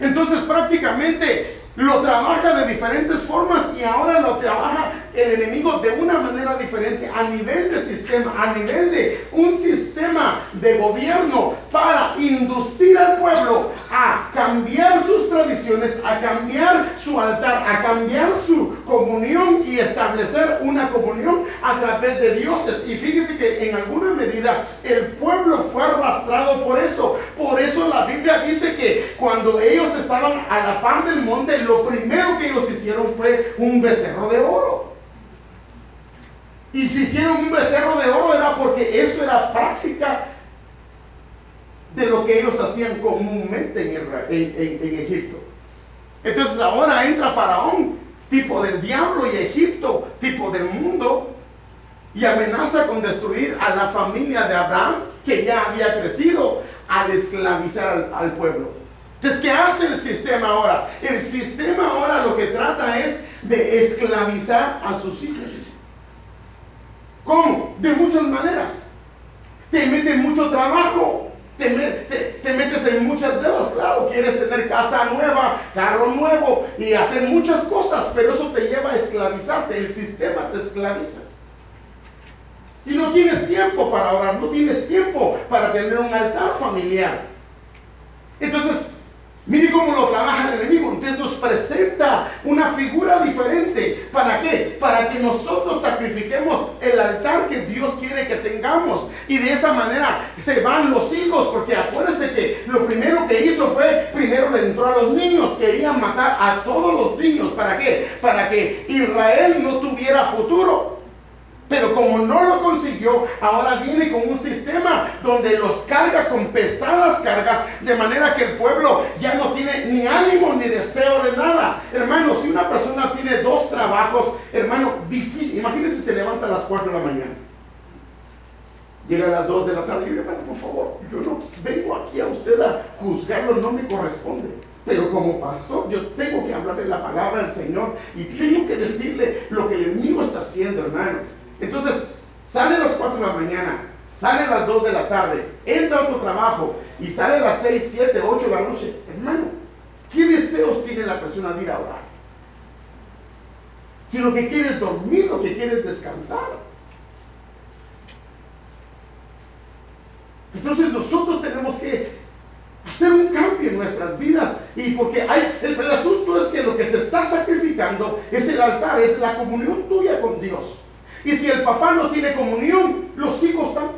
[0.00, 6.20] Entonces prácticamente lo trabaja de diferentes formas y ahora lo trabaja el enemigo de una
[6.20, 12.96] manera diferente a nivel de sistema, a nivel de un sistema de gobierno para inducir
[12.96, 19.80] al pueblo a cambiar sus tradiciones, a cambiar su altar, a cambiar su comunión y
[19.80, 22.86] establecer una comunión a través de dioses.
[22.88, 27.18] Y fíjese que en alguna medida el pueblo fue arrastrado por eso.
[27.36, 31.88] Por eso la Biblia dice que cuando ellos estaban a la par del monte, lo
[31.88, 34.98] primero que ellos hicieron fue un becerro de oro.
[36.72, 40.26] Y si hicieron un becerro de oro era porque esto era práctica
[41.94, 43.96] de lo que ellos hacían comúnmente
[44.28, 45.38] en, Egipto.
[46.22, 51.34] Entonces ahora entra Faraón, tipo del diablo, y Egipto, tipo del mundo,
[52.14, 58.10] y amenaza con destruir a la familia de Abraham, que ya había crecido, al esclavizar
[58.14, 58.70] al pueblo.
[59.16, 60.90] Entonces, ¿qué hace el sistema ahora?
[61.02, 65.57] El sistema ahora lo que trata es de esclavizar a sus hijos.
[67.28, 67.74] ¿Cómo?
[67.78, 68.84] De muchas maneras.
[69.70, 71.68] Te mete mucho trabajo, te,
[72.42, 77.64] te, metes en muchas deudas, claro, quieres tener casa nueva, carro nuevo y hacer muchas
[77.64, 81.20] cosas, pero eso te lleva a esclavizarte, el sistema te esclaviza.
[82.86, 87.26] Y no tienes tiempo para orar, no tienes tiempo para tener un altar familiar.
[88.40, 88.86] Entonces,
[89.48, 90.92] Mire cómo lo trabaja el enemigo.
[90.92, 94.06] Entonces nos presenta una figura diferente.
[94.12, 94.76] ¿Para qué?
[94.78, 99.06] Para que nosotros sacrifiquemos el altar que Dios quiere que tengamos.
[99.26, 101.48] Y de esa manera se van los hijos.
[101.48, 105.52] Porque acuérdense que lo primero que hizo fue, primero le entró a los niños.
[105.58, 107.52] Quería matar a todos los niños.
[107.52, 108.06] ¿Para qué?
[108.20, 110.97] Para que Israel no tuviera futuro.
[111.68, 117.20] Pero como no lo consiguió, ahora viene con un sistema donde los carga con pesadas
[117.20, 121.82] cargas, de manera que el pueblo ya no tiene ni ánimo ni deseo de nada.
[121.92, 125.58] Hermano, si una persona tiene dos trabajos, hermano, difícil.
[125.58, 127.34] Imagínese se levanta a las 4 de la mañana.
[129.08, 132.20] Llega a las 2 de la tarde y hermano, por favor, yo no vengo aquí
[132.20, 134.48] a usted a juzgarlo, no me corresponde.
[134.84, 139.42] Pero como pastor, yo tengo que hablarle la palabra al Señor y tengo que decirle
[139.50, 141.26] lo que el enemigo está haciendo, hermanos.
[141.60, 142.08] Entonces,
[142.50, 145.98] sale a las 4 de la mañana, sale a las 2 de la tarde, entra
[145.98, 148.94] a otro trabajo y sale a las 6, 7, 8 de la noche.
[149.08, 149.44] Hermano,
[150.12, 152.08] ¿qué deseos tiene la persona de ir a orar?
[154.08, 156.68] Si lo que quiere es dormir, lo que quiere es descansar.
[160.54, 162.10] Entonces nosotros tenemos que
[162.86, 164.58] hacer un cambio en nuestras vidas.
[164.74, 169.00] Y porque hay, el, asunto es que lo que se está sacrificando es el altar,
[169.02, 170.78] es la comunión tuya con Dios.
[171.24, 173.97] Y si el papá no tiene comunión, los hijos tampoco.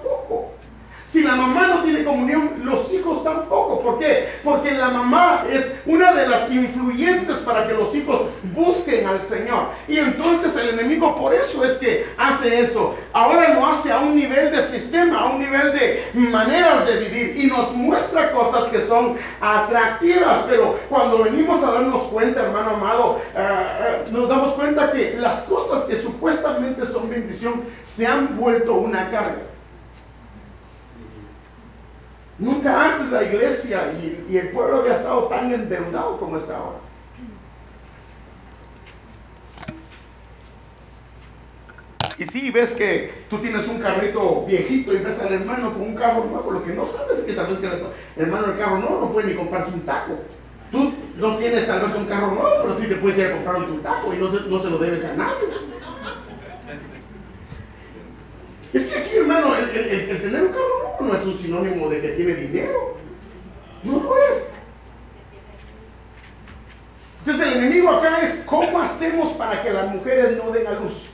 [1.11, 3.81] Si la mamá no tiene comunión, los hijos tampoco.
[3.81, 4.29] ¿Por qué?
[4.45, 9.71] Porque la mamá es una de las influyentes para que los hijos busquen al Señor.
[9.89, 12.95] Y entonces el enemigo por eso es que hace eso.
[13.13, 17.37] Ahora lo hace a un nivel de sistema, a un nivel de maneras de vivir.
[17.39, 20.45] Y nos muestra cosas que son atractivas.
[20.49, 25.41] Pero cuando venimos a darnos cuenta, hermano amado, uh, uh, nos damos cuenta que las
[25.41, 29.50] cosas que supuestamente son bendición se han vuelto una carga.
[32.41, 36.79] Nunca antes la iglesia y, el pueblo había estado tan endeudado como está ahora.
[42.17, 45.95] Y si ves que tú tienes un carrito viejito y ves al hermano con un
[45.95, 47.73] carro nuevo, lo que no sabes es que tal vez
[48.17, 50.19] el hermano del carro nuevo no puede ni comprarse un taco.
[50.73, 53.57] Tú no tienes tal vez un carro nuevo, pero sí te puedes ir a comprar
[53.57, 55.45] un taco y no, no se lo debes a nadie.
[58.73, 62.09] Es que aquí, hermano, el, tener un carro nuevo no es un sinónimo de que
[62.11, 62.97] tiene dinero.
[63.83, 64.53] No lo es.
[67.21, 71.07] Entonces el enemigo acá es cómo hacemos para que las mujeres no den a luz.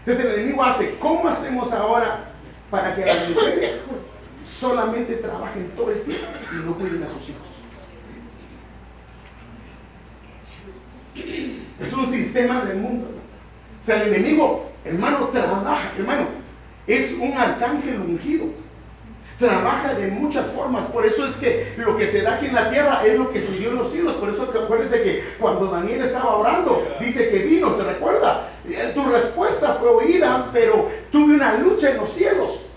[0.00, 2.24] Entonces el enemigo hace, ¿cómo hacemos ahora
[2.70, 3.86] para que las mujeres
[4.44, 7.52] solamente trabajen todo el tiempo y no cuiden a sus hijos?
[11.80, 13.08] Es un sistema del mundo.
[13.82, 16.41] O sea, el enemigo, hermano, trabaja, hermano,
[16.86, 18.46] es un arcángel ungido.
[19.38, 20.86] Trabaja de muchas formas.
[20.86, 23.40] Por eso es que lo que se da aquí en la tierra es lo que
[23.40, 24.14] se dio en los cielos.
[24.16, 28.48] Por eso acuérdense que cuando Daniel estaba orando, dice que vino, ¿se recuerda?
[28.68, 32.71] Eh, tu respuesta fue oída, pero tuve una lucha en los cielos.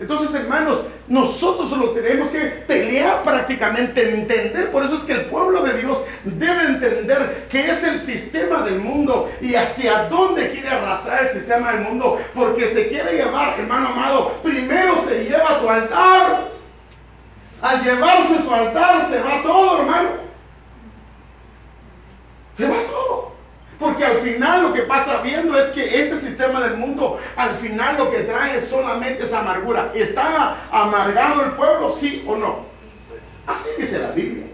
[0.00, 4.70] Entonces, hermanos, nosotros lo tenemos que pelear prácticamente, entender.
[4.70, 8.78] Por eso es que el pueblo de Dios debe entender que es el sistema del
[8.78, 12.18] mundo y hacia dónde quiere arrastrar el sistema del mundo.
[12.34, 16.48] Porque se quiere llevar, hermano amado, primero se lleva tu altar.
[17.60, 20.08] Al llevarse su altar se va todo, hermano.
[22.54, 22.99] Se va todo.
[23.80, 27.96] Porque al final lo que pasa viendo es que este sistema del mundo, al final
[27.96, 29.90] lo que trae solamente es amargura.
[29.94, 32.66] ¿Estaba amargado el pueblo, sí o no?
[33.46, 34.44] Así dice la Biblia.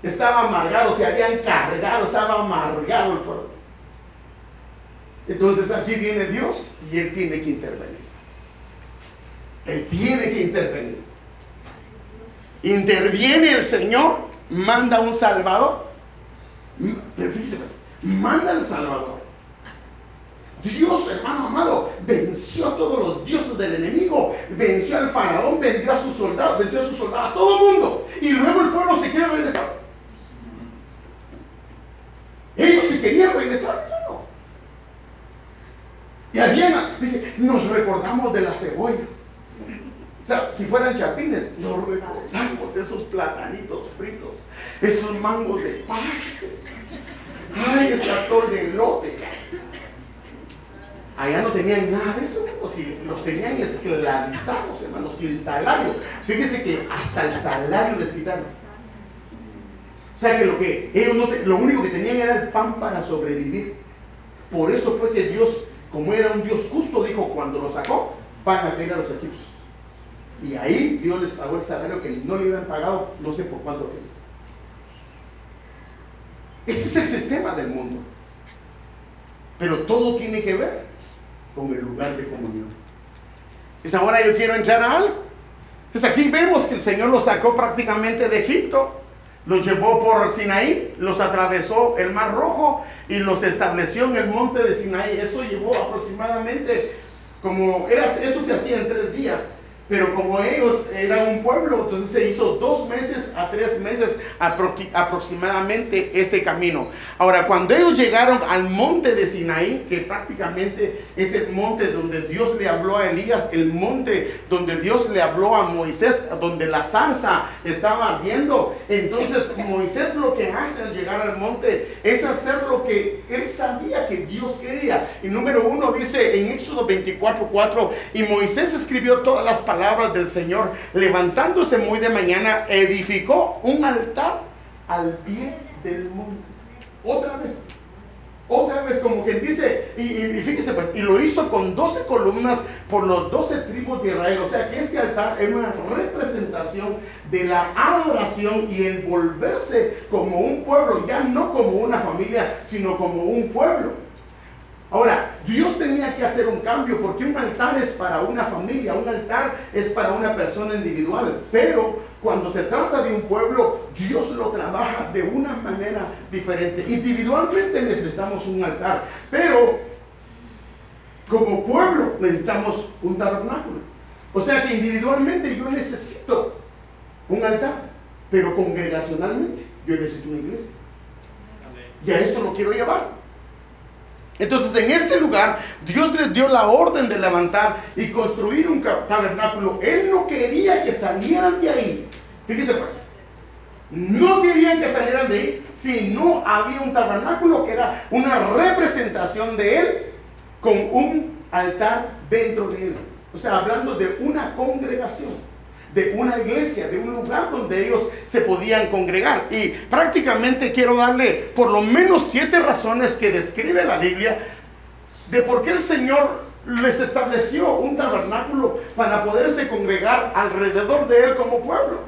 [0.00, 3.50] Estaba amargado, se habían cargado, estaba amargado el pueblo.
[5.26, 8.06] Entonces aquí viene Dios y Él tiene que intervenir.
[9.66, 11.02] Él tiene que intervenir.
[12.62, 14.18] Interviene el Señor,
[14.50, 15.84] manda un Salvador.
[17.16, 17.32] Pero
[18.02, 19.26] manda al Salvador.
[20.62, 26.02] Dios, hermano amado, venció a todos los dioses del enemigo, venció al faraón, venció a
[26.02, 28.08] sus soldados, venció a sus soldados, a todo el mundo.
[28.20, 29.76] Y luego el pueblo se quiere regresar.
[32.56, 34.22] Ellos se querían regresar, no.
[36.32, 39.10] Y había, dice, nos recordamos de las cebollas.
[40.24, 44.32] O sea, si fueran chapines, nos recordamos de esos platanitos fritos,
[44.80, 46.02] esos mangos de paja
[47.56, 49.16] Ay, ese actor de lote.
[51.16, 55.94] Allá no tenían nada de eso, si los tenían esclavizados, hermanos, sin salario.
[56.26, 58.44] Fíjese que hasta el salario les quitaron.
[58.44, 63.00] O sea que lo que ellos no lo único que tenían era el pan para
[63.00, 63.76] sobrevivir.
[64.50, 65.64] Por eso fue que Dios
[65.96, 68.12] como era un Dios justo, dijo, cuando lo sacó,
[68.44, 69.46] van a caer a los egipcios.
[70.42, 73.60] Y ahí Dios les pagó el salario que no le habían pagado, no sé por
[73.60, 74.15] cuánto tiempo.
[76.66, 78.00] Ese es el sistema del mundo.
[79.58, 80.82] Pero todo tiene que ver
[81.54, 82.68] con el lugar de comunión.
[83.82, 85.24] Es ahora yo quiero entrar a algo.
[85.86, 89.00] Entonces aquí vemos que el Señor los sacó prácticamente de Egipto,
[89.46, 94.62] los llevó por Sinaí, los atravesó el Mar Rojo y los estableció en el monte
[94.62, 95.20] de Sinaí.
[95.20, 96.96] Eso llevó aproximadamente
[97.40, 99.52] como era, eso se hacía en tres días.
[99.88, 106.10] Pero como ellos eran un pueblo, entonces se hizo dos meses a tres meses aproximadamente
[106.12, 106.88] este camino.
[107.18, 112.56] Ahora, cuando ellos llegaron al monte de Sinaí, que prácticamente es el monte donde Dios
[112.58, 117.46] le habló a Elías, el monte donde Dios le habló a Moisés, donde la zarza
[117.64, 123.22] estaba ardiendo, entonces Moisés lo que hace al llegar al monte es hacer lo que
[123.30, 125.08] él sabía que Dios quería.
[125.22, 130.14] Y número uno dice en Éxodo 24, 4, y Moisés escribió todas las palabras palabras
[130.14, 134.40] del Señor, levantándose muy de mañana, edificó un altar
[134.88, 135.54] al pie
[135.84, 136.40] del monte.
[137.04, 137.58] Otra vez.
[138.48, 143.04] Otra vez, como quien dice, y, fíjese pues, y lo hizo con 12 columnas por
[143.04, 144.38] los 12 tribus de Israel.
[144.38, 146.96] O sea que este altar es una representación
[147.30, 152.96] de la adoración y el volverse como un pueblo, ya no como una familia, sino
[152.96, 154.05] como un pueblo.
[154.90, 159.08] Ahora, Dios tenía que hacer un cambio porque un altar es para una familia, un
[159.08, 164.50] altar es para una persona individual, pero cuando se trata de un pueblo, Dios lo
[164.50, 166.84] trabaja de una manera diferente.
[166.88, 169.80] Individualmente necesitamos un altar, pero
[171.28, 173.80] como pueblo necesitamos un tabernáculo.
[174.32, 176.54] O sea que individualmente yo necesito
[177.28, 177.90] un altar,
[178.30, 180.74] pero congregacionalmente yo necesito una iglesia.
[182.04, 183.15] Y a esto lo quiero llevar.
[184.38, 189.80] Entonces en este lugar Dios les dio la orden de levantar y construir un tabernáculo.
[189.82, 192.08] Él no quería que salieran de ahí.
[192.46, 193.02] Fíjese pues.
[193.90, 199.56] No querían que salieran de ahí si no había un tabernáculo que era una representación
[199.56, 200.06] de Él
[200.60, 202.96] con un altar dentro de Él.
[203.32, 205.34] O sea, hablando de una congregación
[205.96, 209.46] de una iglesia, de un lugar donde ellos se podían congregar.
[209.50, 214.38] Y prácticamente quiero darle por lo menos siete razones que describe la Biblia
[215.30, 221.36] de por qué el Señor les estableció un tabernáculo para poderse congregar alrededor de Él
[221.36, 222.00] como pueblo.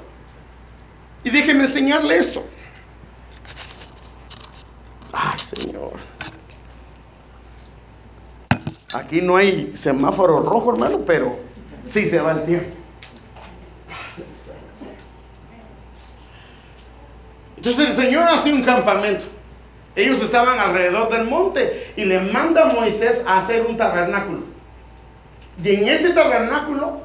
[1.25, 2.45] Y déjenme enseñarle esto.
[5.13, 5.93] Ay, Señor.
[8.93, 11.39] Aquí no hay semáforo rojo, hermano, pero
[11.91, 12.79] sí se va el tiempo.
[17.59, 19.25] Entonces el Señor hace un campamento.
[19.97, 24.43] Ellos estaban alrededor del monte y le manda a Moisés a hacer un tabernáculo.
[25.63, 27.01] Y en ese tabernáculo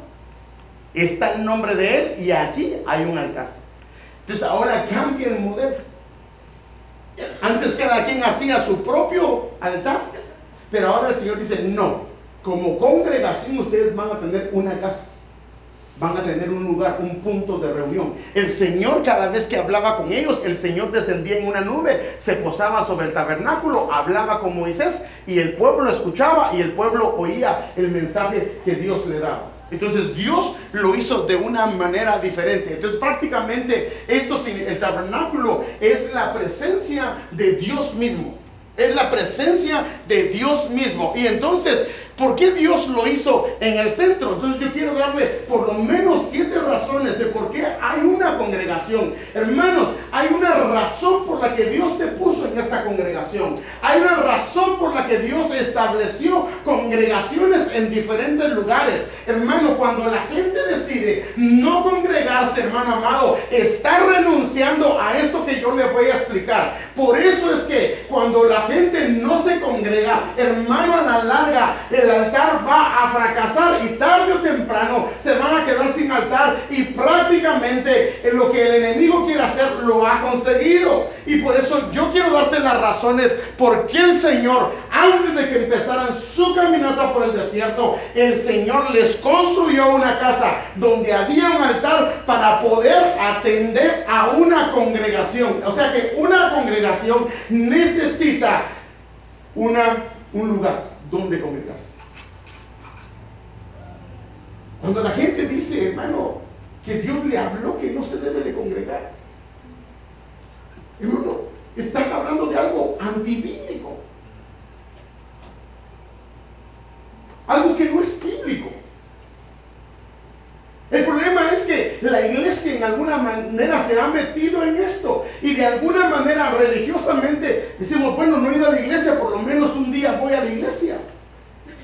[0.94, 3.48] está el nombre de él y aquí hay un altar.
[4.22, 5.78] Entonces ahora cambia el modelo.
[7.42, 10.02] Antes cada quien hacía su propio altar,
[10.70, 12.06] pero ahora el Señor dice, no,
[12.44, 15.08] como congregación ustedes van a tener una casa
[15.98, 18.14] van a tener un lugar, un punto de reunión.
[18.34, 22.34] El Señor cada vez que hablaba con ellos, el Señor descendía en una nube, se
[22.38, 27.72] posaba sobre el tabernáculo, hablaba con Moisés y el pueblo escuchaba y el pueblo oía
[27.76, 29.54] el mensaje que Dios le daba.
[29.72, 32.76] Entonces Dios lo hizo de una manera diferente.
[32.76, 38.38] Entonces prácticamente esto, el tabernáculo es la presencia de Dios mismo.
[38.78, 41.14] Es la presencia de Dios mismo.
[41.16, 41.88] Y entonces
[42.18, 44.34] ¿Por qué Dios lo hizo en el centro?
[44.36, 49.16] Entonces yo quiero darle por lo menos siete razones de por qué hay una congregación.
[49.34, 53.60] Hermanos, hay una razón por la que Dios te puso en esta congregación.
[53.82, 59.08] Hay una razón por la que Dios estableció congregaciones en diferentes lugares.
[59.26, 65.76] Hermano, cuando la gente decide no congregarse, hermano amado, está renunciando a esto que yo
[65.76, 66.78] le voy a explicar.
[66.96, 72.12] Por eso es que cuando la gente no se congrega, hermano, a la larga, el
[72.12, 76.84] altar va a fracasar y tarde o temprano se van a quedar sin altar y
[76.84, 81.08] prácticamente lo que el enemigo quiere hacer lo ha conseguido.
[81.26, 85.64] Y por eso yo quiero darte las razones por qué el Señor, antes de que
[85.64, 91.64] empezaran su caminata por el desierto, el Señor les construyó una casa donde había un
[91.64, 95.62] altar para poder atender a una congregación.
[95.66, 98.64] O sea que una congregación necesita
[99.56, 101.93] una, un lugar donde congregarse.
[104.84, 106.42] Cuando la gente dice, hermano,
[106.84, 109.14] que Dios le habló que no se debe de congregar,
[111.00, 111.38] hermano,
[111.78, 113.96] están hablando de algo antibíblico.
[117.48, 118.72] Algo que no es bíblico.
[120.92, 125.56] El problema es que la iglesia en alguna manera se ha metido en esto y
[125.56, 129.78] de alguna manera religiosamente decimos, bueno, no he ido a la iglesia, por lo menos
[129.78, 130.98] un día voy a la iglesia.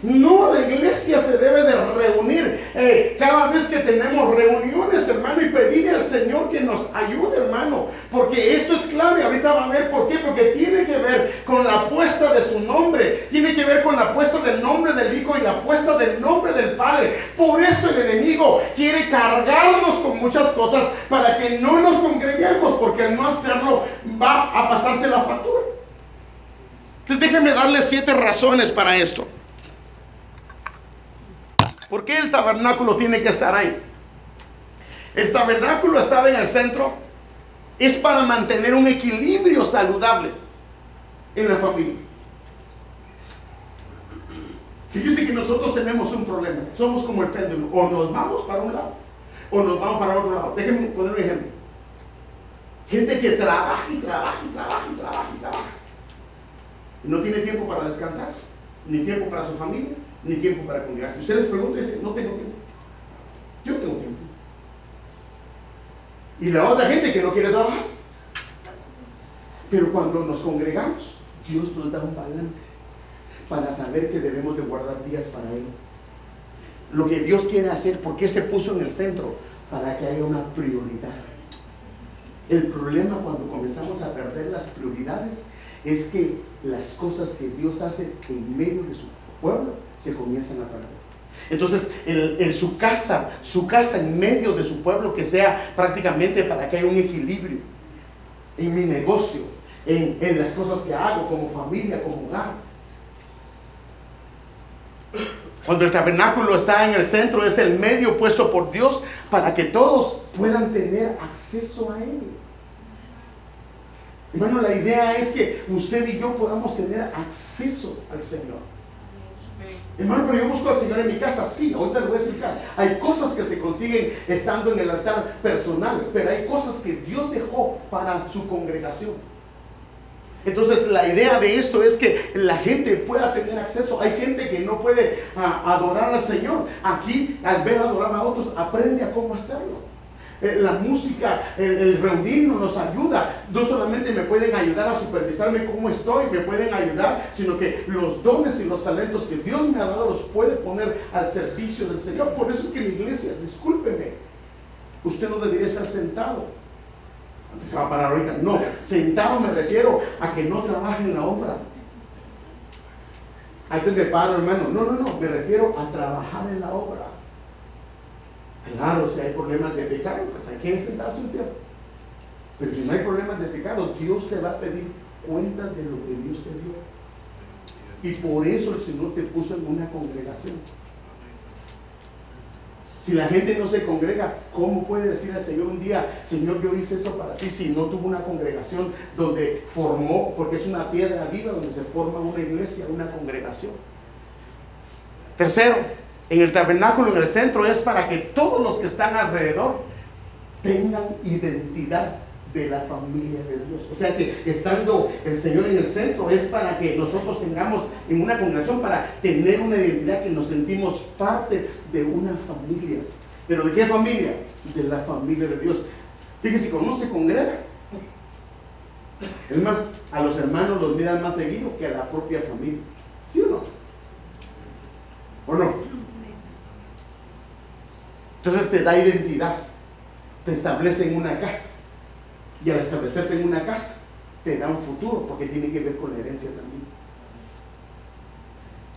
[0.02, 5.50] No, la iglesia se debe de reunir eh, cada vez que tenemos reuniones, hermano, y
[5.50, 7.88] pedirle al Señor que nos ayude, hermano.
[8.10, 11.66] Porque esto es clave, ahorita va a ver por qué, porque tiene que ver con
[11.66, 15.38] la apuesta de su nombre, tiene que ver con la apuesta del nombre del Hijo
[15.38, 17.18] y la apuesta del nombre del Padre.
[17.36, 23.04] Por eso el enemigo quiere cargarnos con muchas cosas para que no nos congreguemos, porque
[23.04, 23.84] al no hacerlo
[24.22, 25.60] va a pasarse la factura.
[27.02, 29.28] Entonces déjenme darle siete razones para esto.
[31.90, 33.82] ¿Por qué el tabernáculo tiene que estar ahí?
[35.16, 36.94] El tabernáculo estaba en el centro.
[37.80, 40.32] Es para mantener un equilibrio saludable
[41.36, 41.96] en la familia.
[44.90, 46.62] Fíjese que nosotros tenemos un problema.
[46.76, 47.68] Somos como el péndulo.
[47.72, 49.10] O nos vamos para un lado
[49.52, 50.54] o nos vamos para otro lado.
[50.56, 51.48] Déjenme poner un ejemplo.
[52.90, 55.70] Gente que trabaja y trabaja y trabaja y trabaja y trabaja.
[57.04, 58.34] no tiene tiempo para descansar,
[58.88, 61.20] ni tiempo para su familia, ni tiempo para congregarse.
[61.20, 62.56] Ustedes preguntan no tengo tiempo.
[63.66, 64.20] Yo tengo tiempo.
[66.42, 67.86] Y la otra gente que no quiere trabajar.
[69.70, 71.16] Pero cuando nos congregamos,
[71.48, 72.70] Dios nos da un balance
[73.48, 75.64] para saber que debemos de guardar días para Él.
[76.94, 79.36] Lo que Dios quiere hacer, ¿por qué se puso en el centro?
[79.70, 81.14] Para que haya una prioridad.
[82.50, 85.44] El problema cuando comenzamos a perder las prioridades
[85.86, 89.06] es que las cosas que Dios hace en medio de su
[89.40, 91.00] pueblo se comienzan a perder.
[91.50, 96.70] Entonces, en, su casa, su casa en medio de su pueblo, que sea prácticamente para
[96.70, 97.60] que haya un equilibrio
[98.58, 99.42] en mi negocio,
[99.86, 102.54] en, en las cosas que hago como familia, como hogar.
[105.66, 109.66] Cuando el tabernáculo está en el centro, es el medio puesto por Dios para que
[109.66, 112.22] todos puedan tener acceso a Él.
[114.34, 118.60] Bueno, la idea es que usted y yo podamos tener acceso al Señor.
[119.98, 121.46] Hermano, pero yo busco al Señor en mi casa.
[121.50, 122.62] Sí, ahorita le voy a explicar.
[122.78, 127.32] Hay cosas que se consiguen estando en el altar personal, pero hay cosas que Dios
[127.32, 129.16] dejó para su congregación.
[130.46, 134.00] Entonces la idea de esto es que la gente pueda tener acceso.
[134.00, 136.68] Hay gente que no puede ah, adorar al Señor.
[136.82, 139.89] Aquí, al ver adorar a otros, aprende a cómo hacerlo.
[140.42, 143.44] Eh, la música, el, reunirnos nos ayuda.
[143.52, 148.24] No solamente me pueden ayudar a supervisarme cómo estoy, me pueden ayudar, sino que los
[148.24, 152.00] dones y los talentos que Dios me ha dado los puede poner al servicio del
[152.00, 152.34] Señor.
[152.36, 154.14] Por eso es que en iglesia, discúlpeme,
[155.04, 156.46] usted no debería estar sentado.
[157.70, 158.38] Se va a parar ahorita.
[158.42, 161.58] No, sentado me refiero a que no trabaje en la obra.
[163.70, 164.70] Ahí te paro, hermano.
[164.72, 167.09] No, no, no, me refiero a trabajar en la obra.
[168.76, 171.52] Claro, si hay problemas de pecado, pues hay que sentarse un tiempo.
[172.60, 174.92] Pero si no hay problemas de pecado, Dios te va a pedir
[175.26, 176.74] cuentas de lo que Dios te dio.
[178.02, 180.56] Y por eso el Señor te puso en una congregación.
[183.00, 186.76] Si la gente no se congrega, ¿cómo puede decir al Señor un día, Señor, yo
[186.76, 187.50] hice esto para ti?
[187.50, 192.20] Si no tuvo una congregación donde formó, porque es una piedra viva donde se forma
[192.20, 193.72] una iglesia, una congregación.
[195.38, 195.78] Tercero,
[196.30, 199.82] en el tabernáculo, en el centro, es para que todos los que están alrededor
[200.62, 202.16] tengan identidad
[202.54, 203.88] de la familia de Dios.
[203.92, 208.22] O sea que estando el Señor en el centro es para que nosotros tengamos en
[208.22, 213.00] una congregación, para tener una identidad que nos sentimos parte de una familia.
[213.48, 214.34] ¿Pero de qué familia?
[214.76, 215.78] De la familia de Dios.
[216.42, 217.60] Fíjese, cómo se congrega.
[219.50, 222.80] Es más, a los hermanos los miran más seguido que a la propia familia.
[223.30, 223.64] ¿Sí o no?
[225.48, 225.74] ¿O no?
[228.44, 229.58] Entonces te da identidad,
[230.46, 231.70] te establece en una casa.
[232.64, 233.96] Y al establecerte en una casa,
[234.44, 236.84] te da un futuro, porque tiene que ver con la herencia también.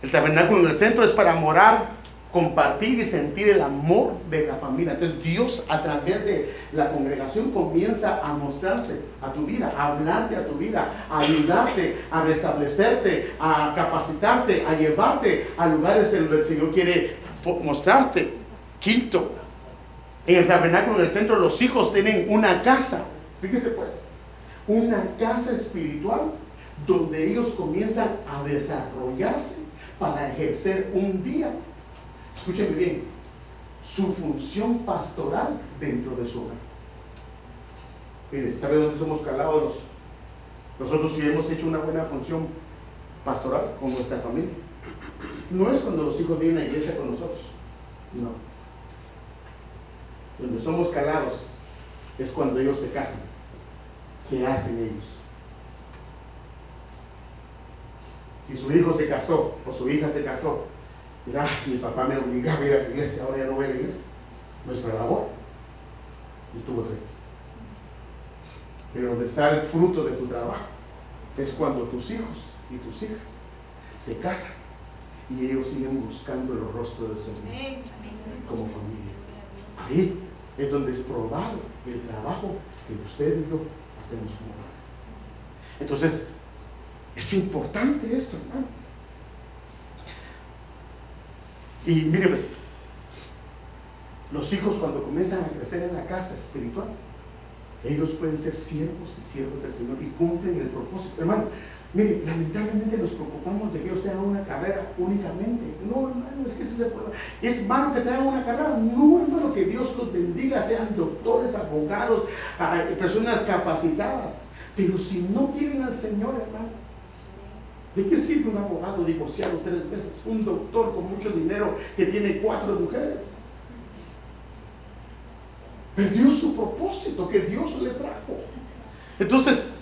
[0.01, 1.91] El tabernáculo en el centro es para morar,
[2.31, 4.93] compartir y sentir el amor de la familia.
[4.93, 10.35] Entonces Dios a través de la congregación comienza a mostrarse a tu vida, a hablarte
[10.35, 16.41] a tu vida, a ayudarte, a restablecerte, a capacitarte, a llevarte a lugares en donde
[16.41, 17.17] el Señor quiere
[17.63, 18.42] mostrarte.
[18.83, 19.31] Quinto,
[20.27, 23.05] en el tabernáculo del centro los hijos tienen una casa.
[23.39, 24.03] Fíjese pues,
[24.67, 26.33] una casa espiritual
[26.85, 29.59] donde ellos comienzan a desarrollarse
[29.97, 31.53] para ejercer un día,
[32.35, 33.03] escúchenme bien,
[33.85, 36.57] su función pastoral dentro de su hogar.
[38.33, 39.75] Mire, ¿sabe dónde somos calados?
[40.77, 42.47] Nosotros sí hemos hecho una buena función
[43.23, 44.51] pastoral con nuestra familia.
[45.51, 47.39] no es cuando los hijos vienen a la iglesia con nosotros.
[48.11, 48.52] No.
[50.43, 51.35] Donde somos calados
[52.19, 53.21] es cuando ellos se casan.
[54.29, 55.05] ¿Qué hacen ellos?
[58.45, 60.65] Si su hijo se casó o su hija se casó,
[61.25, 63.69] mira, mi papá me obligaba a ir a la iglesia, ahora ya no voy a
[63.69, 64.01] la iglesia.
[64.65, 65.27] Nuestra labor.
[66.53, 67.05] Y tuvo efecto.
[68.93, 70.65] Pero donde está el fruto de tu trabajo
[71.37, 72.37] es cuando tus hijos
[72.69, 73.17] y tus hijas
[73.97, 74.51] se casan
[75.29, 77.77] y ellos siguen buscando el rostro del Señor
[78.47, 79.13] como familia.
[79.87, 80.22] Ahí
[80.57, 82.55] es donde es probado el trabajo
[82.87, 83.61] que usted y yo
[84.01, 84.73] hacemos como padres.
[85.79, 86.27] Entonces,
[87.15, 88.67] es importante esto, hermano.
[91.85, 92.49] Y mire, pues,
[94.31, 96.87] los hijos cuando comienzan a crecer en la casa espiritual,
[97.83, 101.19] ellos pueden ser siervos y siervos del Señor y cumplen el propósito.
[101.19, 101.45] Hermano,
[101.93, 105.63] mire, lamentablemente nos preocupamos de que ellos tengan una carrera únicamente.
[105.89, 106.91] No, hermano, es que ese es
[107.41, 108.77] Es malo que tengan una carrera.
[108.77, 112.23] No, hermano, que Dios los bendiga, sean doctores, abogados,
[112.97, 114.33] personas capacitadas.
[114.75, 116.69] Pero si no quieren al Señor, hermano,
[117.95, 120.21] ¿de qué sirve un abogado divorciado tres veces?
[120.25, 123.35] Un doctor con mucho dinero que tiene cuatro mujeres.
[125.95, 128.39] Perdió su propósito que Dios le trajo.
[129.19, 129.72] Entonces,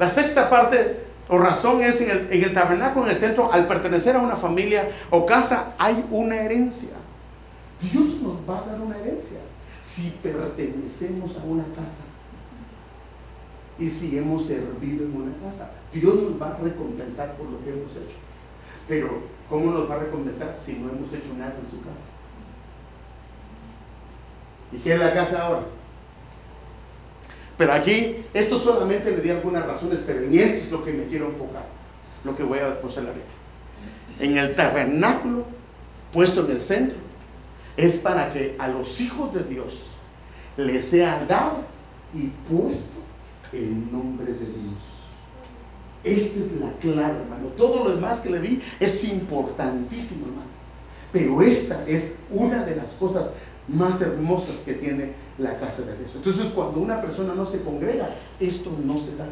[0.00, 0.96] la sexta parte
[1.28, 5.26] o razón es en el, tabernáculo, en el centro, al pertenecer a una familia o
[5.26, 6.96] casa, hay una herencia.
[7.82, 9.40] Dios nos va a dar una herencia
[9.82, 12.02] si pertenecemos a una casa
[13.78, 15.70] y si hemos servido en una casa.
[15.92, 18.16] Dios nos va a recompensar por lo que hemos hecho.
[18.88, 19.20] Pero,
[19.50, 22.08] ¿cómo nos va a recompensar si no hemos hecho nada en su casa?
[24.72, 25.79] ¿Y qué es la casa ahora?
[27.60, 31.04] Pero aquí, esto solamente le di algunas razones, pero en esto es lo que me
[31.08, 31.66] quiero enfocar,
[32.24, 33.34] lo que voy a la ahorita.
[34.18, 35.44] En el tabernáculo,
[36.10, 36.96] puesto en el centro,
[37.76, 39.82] es para que a los hijos de Dios
[40.56, 41.64] les sea dado
[42.14, 42.98] y puesto
[43.52, 44.78] el nombre de Dios.
[46.02, 47.48] Esta es la clave, hermano.
[47.58, 50.50] Todo lo demás que le di es importantísimo, hermano.
[51.12, 53.32] Pero esta es una de las cosas
[53.68, 56.10] más hermosas que tiene la casa de Dios.
[56.14, 59.26] Entonces, cuando una persona no se congrega, esto no se da.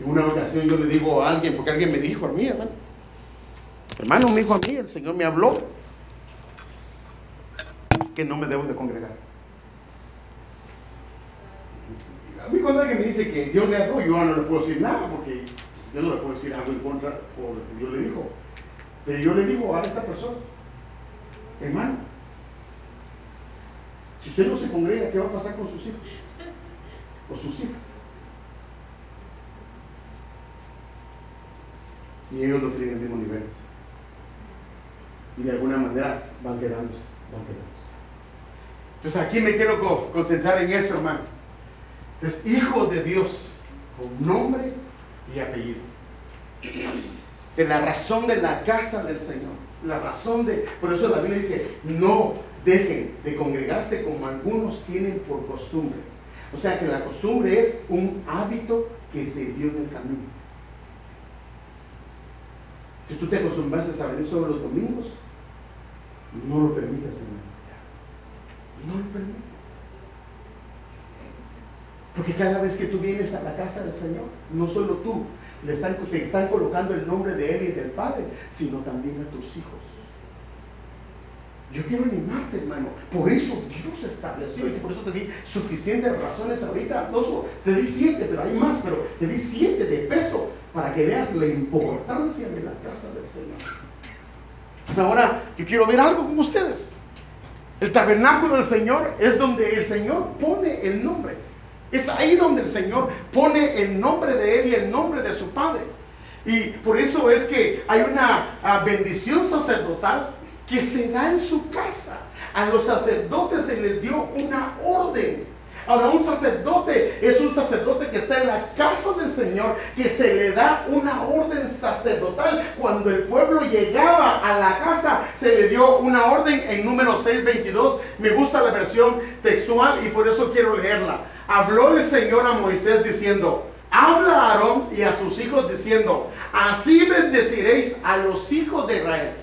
[0.00, 2.70] En una ocasión yo le digo a alguien, porque alguien me dijo a mí, hermano,
[3.98, 5.62] hermano, me dijo a mí, el Señor me habló
[8.16, 9.12] que no me debo de congregar.
[12.44, 14.82] A mí cuando alguien me dice que Dios le habló, yo no le puedo decir
[14.82, 15.44] nada, porque
[15.74, 18.24] pues, yo no le puedo decir algo en contra por lo que Dios le dijo.
[19.06, 20.38] Pero yo le digo a esa persona,
[21.62, 21.94] Hermano,
[24.22, 26.00] si usted no se congrega, ¿qué va a pasar con sus hijos?
[27.30, 27.82] O sus hijas.
[32.30, 33.44] Y ellos no tienen el mismo nivel.
[35.36, 37.00] Y de alguna manera van quedándose,
[37.32, 37.72] van quedándose.
[38.96, 41.20] Entonces aquí me quiero concentrar en esto, hermano.
[42.20, 43.48] Es hijo de Dios,
[43.98, 44.72] con nombre
[45.34, 45.80] y apellido.
[47.56, 51.40] De la razón de la casa del Señor la razón de, por eso la Biblia
[51.40, 52.34] dice, no
[52.64, 55.98] dejen de congregarse como algunos tienen por costumbre.
[56.54, 60.42] O sea que la costumbre es un hábito que se dio en el camino.
[63.06, 65.06] Si tú te acostumbras a venir solo los domingos,
[66.48, 67.52] no lo permitas, hermano.
[68.86, 69.42] No lo permitas.
[72.16, 75.24] Porque cada vez que tú vienes a la casa del Señor, no solo tú,
[75.64, 79.56] le te están colocando el nombre de Él y del Padre, sino también a tus
[79.56, 79.80] hijos.
[81.72, 82.88] Yo quiero animarte, hermano.
[83.10, 87.08] Por eso Dios estableció, y por eso te di suficientes razones ahorita.
[87.10, 90.94] No solo, te di siete, pero hay más, pero te di siete de peso para
[90.94, 93.58] que veas la importancia de la casa del Señor.
[94.86, 96.90] Pues ahora yo quiero ver algo con ustedes.
[97.80, 101.36] El tabernáculo del Señor es donde el Señor pone el nombre.
[101.90, 105.50] Es ahí donde el Señor pone el nombre de Él y el nombre de su
[105.50, 105.80] Padre.
[106.44, 110.34] Y por eso es que hay una ah, bendición sacerdotal
[110.68, 112.18] que se da en su casa.
[112.54, 115.46] A los sacerdotes se les dio una orden.
[115.86, 120.34] Ahora, un sacerdote es un sacerdote que está en la casa del Señor, que se
[120.34, 122.62] le da una orden sacerdotal.
[122.78, 128.00] Cuando el pueblo llegaba a la casa, se le dio una orden en número 622.
[128.18, 131.22] Me gusta la versión textual y por eso quiero leerla.
[131.48, 137.06] Habló el Señor a Moisés diciendo, habla a Aarón y a sus hijos diciendo, así
[137.06, 139.41] bendeciréis a los hijos de Israel.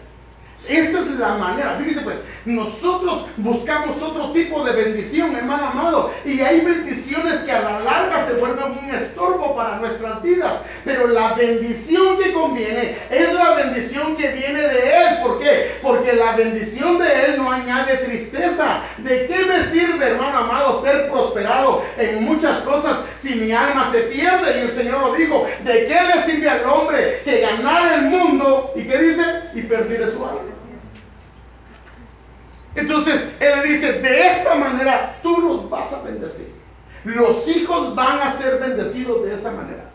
[0.69, 6.11] Esta es la manera, fíjese pues, nosotros buscamos otro tipo de bendición, hermano amado.
[6.23, 10.53] Y hay bendiciones que a la larga se vuelven un estorbo para nuestras vidas.
[10.85, 15.17] Pero la bendición que conviene es la bendición que viene de Él.
[15.23, 15.79] ¿Por qué?
[15.81, 18.81] Porque la bendición de Él no añade tristeza.
[18.99, 24.01] ¿De qué me sirve, hermano amado, ser prosperado en muchas cosas si mi alma se
[24.01, 24.59] pierde?
[24.59, 25.45] Y el Señor lo dijo.
[25.63, 28.71] ¿De qué le sirve al hombre que ganar el mundo?
[28.75, 29.23] ¿Y qué dice?
[29.55, 30.58] Y perder su alma.
[32.79, 36.51] Entonces Él le dice, de esta manera tú los vas a bendecir.
[37.03, 39.85] Los hijos van a ser bendecidos de esta manera.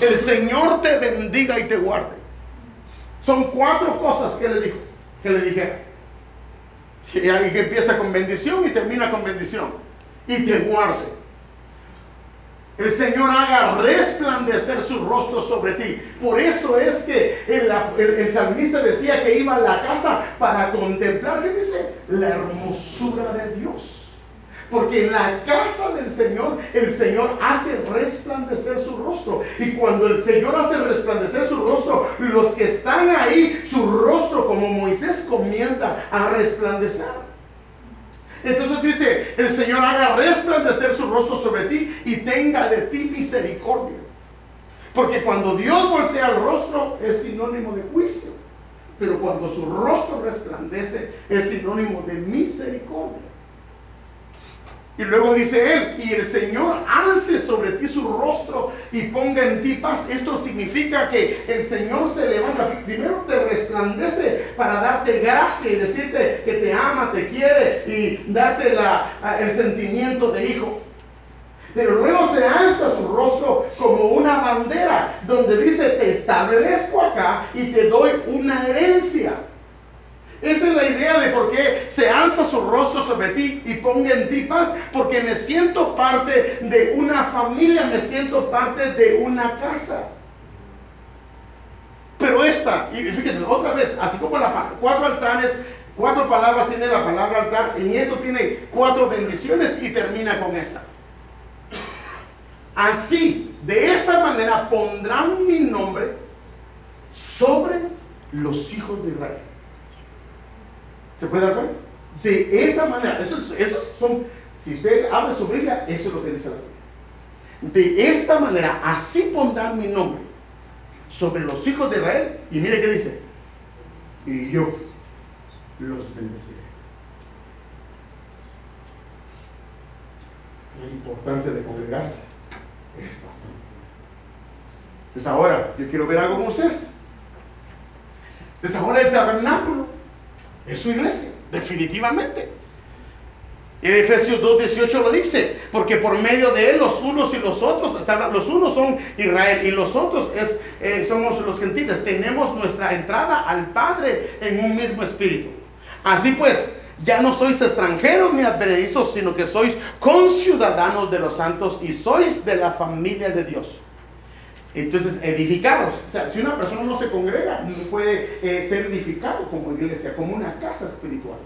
[0.00, 2.16] El Señor te bendiga y te guarde.
[3.20, 4.76] Son cuatro cosas que le dijo,
[5.22, 5.72] que le dije.
[7.14, 9.72] Y que empieza con bendición y termina con bendición.
[10.26, 11.21] Y te guarde.
[12.78, 16.00] El Señor haga resplandecer su rostro sobre ti.
[16.22, 21.42] Por eso es que el, el, salmista decía que iba a la casa para contemplar,
[21.42, 21.94] ¿qué dice?
[22.08, 24.08] La hermosura de Dios.
[24.70, 29.42] Porque en la casa del Señor, el Señor hace resplandecer su rostro.
[29.58, 34.68] Y cuando el Señor hace resplandecer su rostro, los que están ahí, su rostro como
[34.68, 37.31] Moisés comienza a resplandecer.
[38.44, 43.98] Entonces dice, el Señor haga resplandecer su rostro sobre ti y tenga de ti misericordia.
[44.94, 48.30] Porque cuando Dios voltea el rostro es sinónimo de juicio.
[48.98, 53.31] Pero cuando su rostro resplandece es sinónimo de misericordia.
[54.98, 59.62] Y luego dice él, y el Señor alce sobre ti su rostro y ponga en
[59.62, 60.04] ti paz.
[60.10, 66.42] Esto significa que el Señor se levanta, primero te resplandece para darte gracia y decirte
[66.44, 70.82] que te ama, te quiere y darte la, el sentimiento de hijo.
[71.74, 77.72] Pero luego se alza su rostro como una bandera donde dice, te establezco acá y
[77.72, 79.32] te doy una herencia.
[80.42, 84.10] Esa es la idea de por qué se alza su rostro sobre ti y ponga
[84.10, 84.72] en ti paz.
[84.92, 90.08] Porque me siento parte de una familia, me siento parte de una casa.
[92.18, 95.58] Pero esta, y fíjense, otra vez, así como la, cuatro altares,
[95.96, 100.82] cuatro palabras tiene la palabra altar, en esto tiene cuatro bendiciones y termina con esta.
[102.74, 106.16] Así, de esa manera pondrán mi nombre
[107.12, 107.80] sobre
[108.32, 109.51] los hijos de Israel.
[111.22, 111.74] ¿Se puede dar cuenta?
[112.24, 114.24] De esa manera, esos, son,
[114.56, 117.94] si usted abre su Biblia, eso es lo que dice la Biblia.
[117.94, 120.20] De esta manera, así pondrán mi nombre
[121.08, 122.40] sobre los hijos de Israel.
[122.50, 123.20] Y mire qué dice.
[124.26, 124.74] Y yo
[125.78, 126.58] los bendeciré.
[130.80, 132.24] La importancia de congregarse
[132.98, 133.62] es bastante.
[135.12, 136.88] Pues ahora, yo quiero ver algo con ustedes.
[138.60, 140.01] Pues ahora el tabernáculo
[140.66, 142.48] es su iglesia, definitivamente.
[143.82, 147.62] Y en Efesios 2.18 lo dice, porque por medio de él los unos y los
[147.62, 147.96] otros,
[148.32, 152.04] los unos son Israel y los otros es, eh, somos los gentiles.
[152.04, 155.48] Tenemos nuestra entrada al Padre en un mismo espíritu.
[156.04, 161.80] Así pues, ya no sois extranjeros ni advenedizos, sino que sois conciudadanos de los santos
[161.82, 163.68] y sois de la familia de Dios.
[164.74, 165.92] Entonces, edificados.
[166.08, 170.16] O sea, si una persona no se congrega, no puede eh, ser edificado como iglesia,
[170.16, 171.38] como una casa espiritual.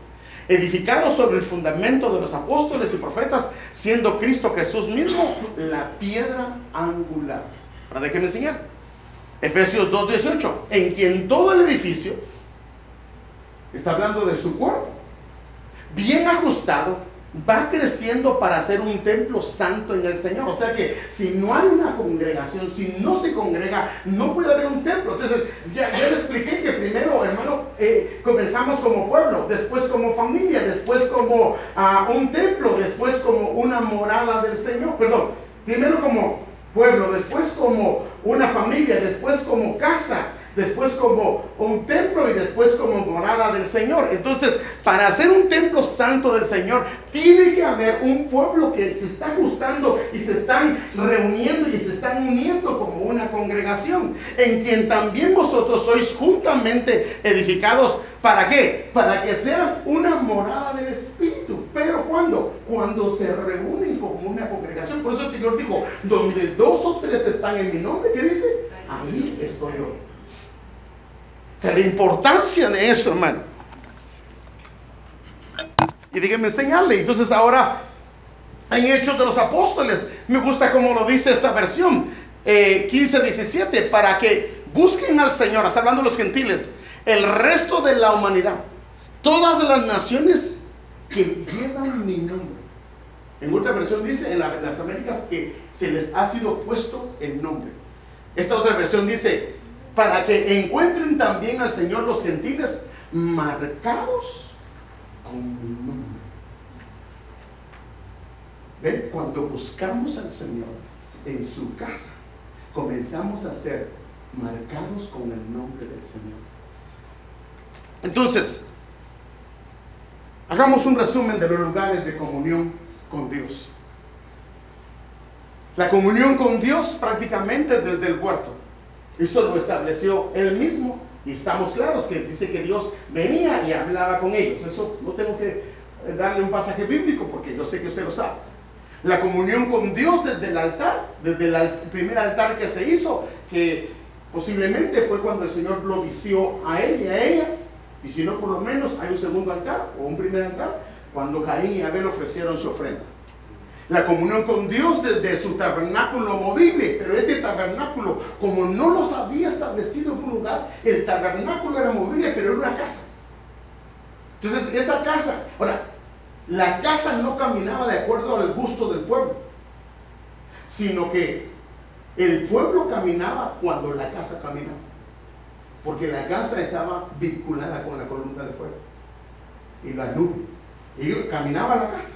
[0.48, 6.58] Edificados sobre el fundamento de los apóstoles y profetas, siendo Cristo Jesús mismo la piedra
[6.72, 7.42] angular.
[7.88, 8.60] Ahora déjenme enseñar.
[9.42, 12.14] Efesios 2.18, en quien todo el edificio,
[13.74, 14.88] está hablando de su cuerpo,
[15.94, 16.98] bien ajustado,
[17.48, 20.48] va creciendo para ser un templo santo en el Señor.
[20.48, 24.66] O sea que si no hay una congregación, si no se congrega, no puede haber
[24.66, 25.14] un templo.
[25.14, 30.60] Entonces, ya, ya le expliqué que primero, hermano, eh, comenzamos como pueblo, después como familia,
[30.60, 34.96] después como ah, un templo, después como una morada del Señor.
[34.96, 35.30] Perdón,
[35.64, 36.40] primero como
[36.74, 40.26] pueblo, después como una familia, después como casa
[40.56, 44.08] después como un templo y después como morada del Señor.
[44.10, 49.04] Entonces, para hacer un templo santo del Señor, tiene que haber un pueblo que se
[49.04, 54.88] está ajustando y se están reuniendo y se están uniendo como una congregación, en quien
[54.88, 57.98] también vosotros sois juntamente edificados.
[58.22, 58.90] ¿Para qué?
[58.92, 61.66] Para que sea una morada del Espíritu.
[61.72, 62.54] Pero ¿cuándo?
[62.66, 65.00] Cuando se reúnen como una congregación.
[65.02, 68.46] Por eso el Señor dijo, donde dos o tres están en mi nombre, ¿qué dice?
[68.88, 70.05] Ahí estoy yo
[71.62, 73.38] la importancia de esto, hermano.
[76.12, 77.00] Y díganme enseñarle.
[77.00, 77.82] Entonces ahora,
[78.70, 82.06] en Hechos de los Apóstoles, me gusta como lo dice esta versión,
[82.44, 86.70] eh, 15, 17, para que busquen al Señor, está hablando los gentiles,
[87.04, 88.56] el resto de la humanidad
[89.26, 90.60] todas las naciones
[91.10, 92.54] que llevan mi nombre.
[93.40, 97.72] En otra versión dice en, las Américas que se les ha sido puesto el nombre.
[98.36, 99.55] Esta otra versión dice,
[99.96, 102.82] para que encuentren también al Señor los gentiles
[103.12, 104.52] marcados
[105.24, 106.20] con mi nombre.
[108.82, 109.08] ¿Ven?
[109.10, 110.68] Cuando buscamos al Señor
[111.24, 112.12] en su casa,
[112.74, 113.88] comenzamos a ser
[114.34, 116.38] marcados con el nombre del Señor.
[118.02, 118.62] Entonces,
[120.46, 122.70] hagamos un resumen de los lugares de comunión
[123.10, 123.70] con Dios.
[125.74, 128.65] La comunión con Dios prácticamente desde el huerto.
[129.18, 134.20] Eso lo estableció él mismo y estamos claros que dice que Dios venía y hablaba
[134.20, 134.60] con ellos.
[134.66, 135.64] Eso no tengo que
[136.16, 138.34] darle un pasaje bíblico porque yo sé que usted lo sabe.
[139.02, 143.90] La comunión con Dios desde el altar, desde el primer altar que se hizo, que
[144.32, 147.48] posiblemente fue cuando el Señor lo vistió a él y a ella,
[148.04, 150.80] y si no por lo menos hay un segundo altar o un primer altar,
[151.14, 153.02] cuando Caín y Abel ofrecieron su ofrenda.
[153.88, 159.48] La comunión con Dios desde su tabernáculo movible, pero este tabernáculo, como no los había
[159.48, 163.04] establecido en un lugar, el tabernáculo era movible, pero era una casa.
[164.42, 165.82] Entonces, esa casa, ahora,
[166.48, 169.34] la casa no caminaba de acuerdo al gusto del pueblo,
[170.68, 171.48] sino que
[172.16, 174.78] el pueblo caminaba cuando la casa caminaba,
[175.84, 178.74] porque la casa estaba vinculada con la columna de fuego
[179.84, 180.44] y la nube.
[180.98, 182.14] Y caminaba la casa.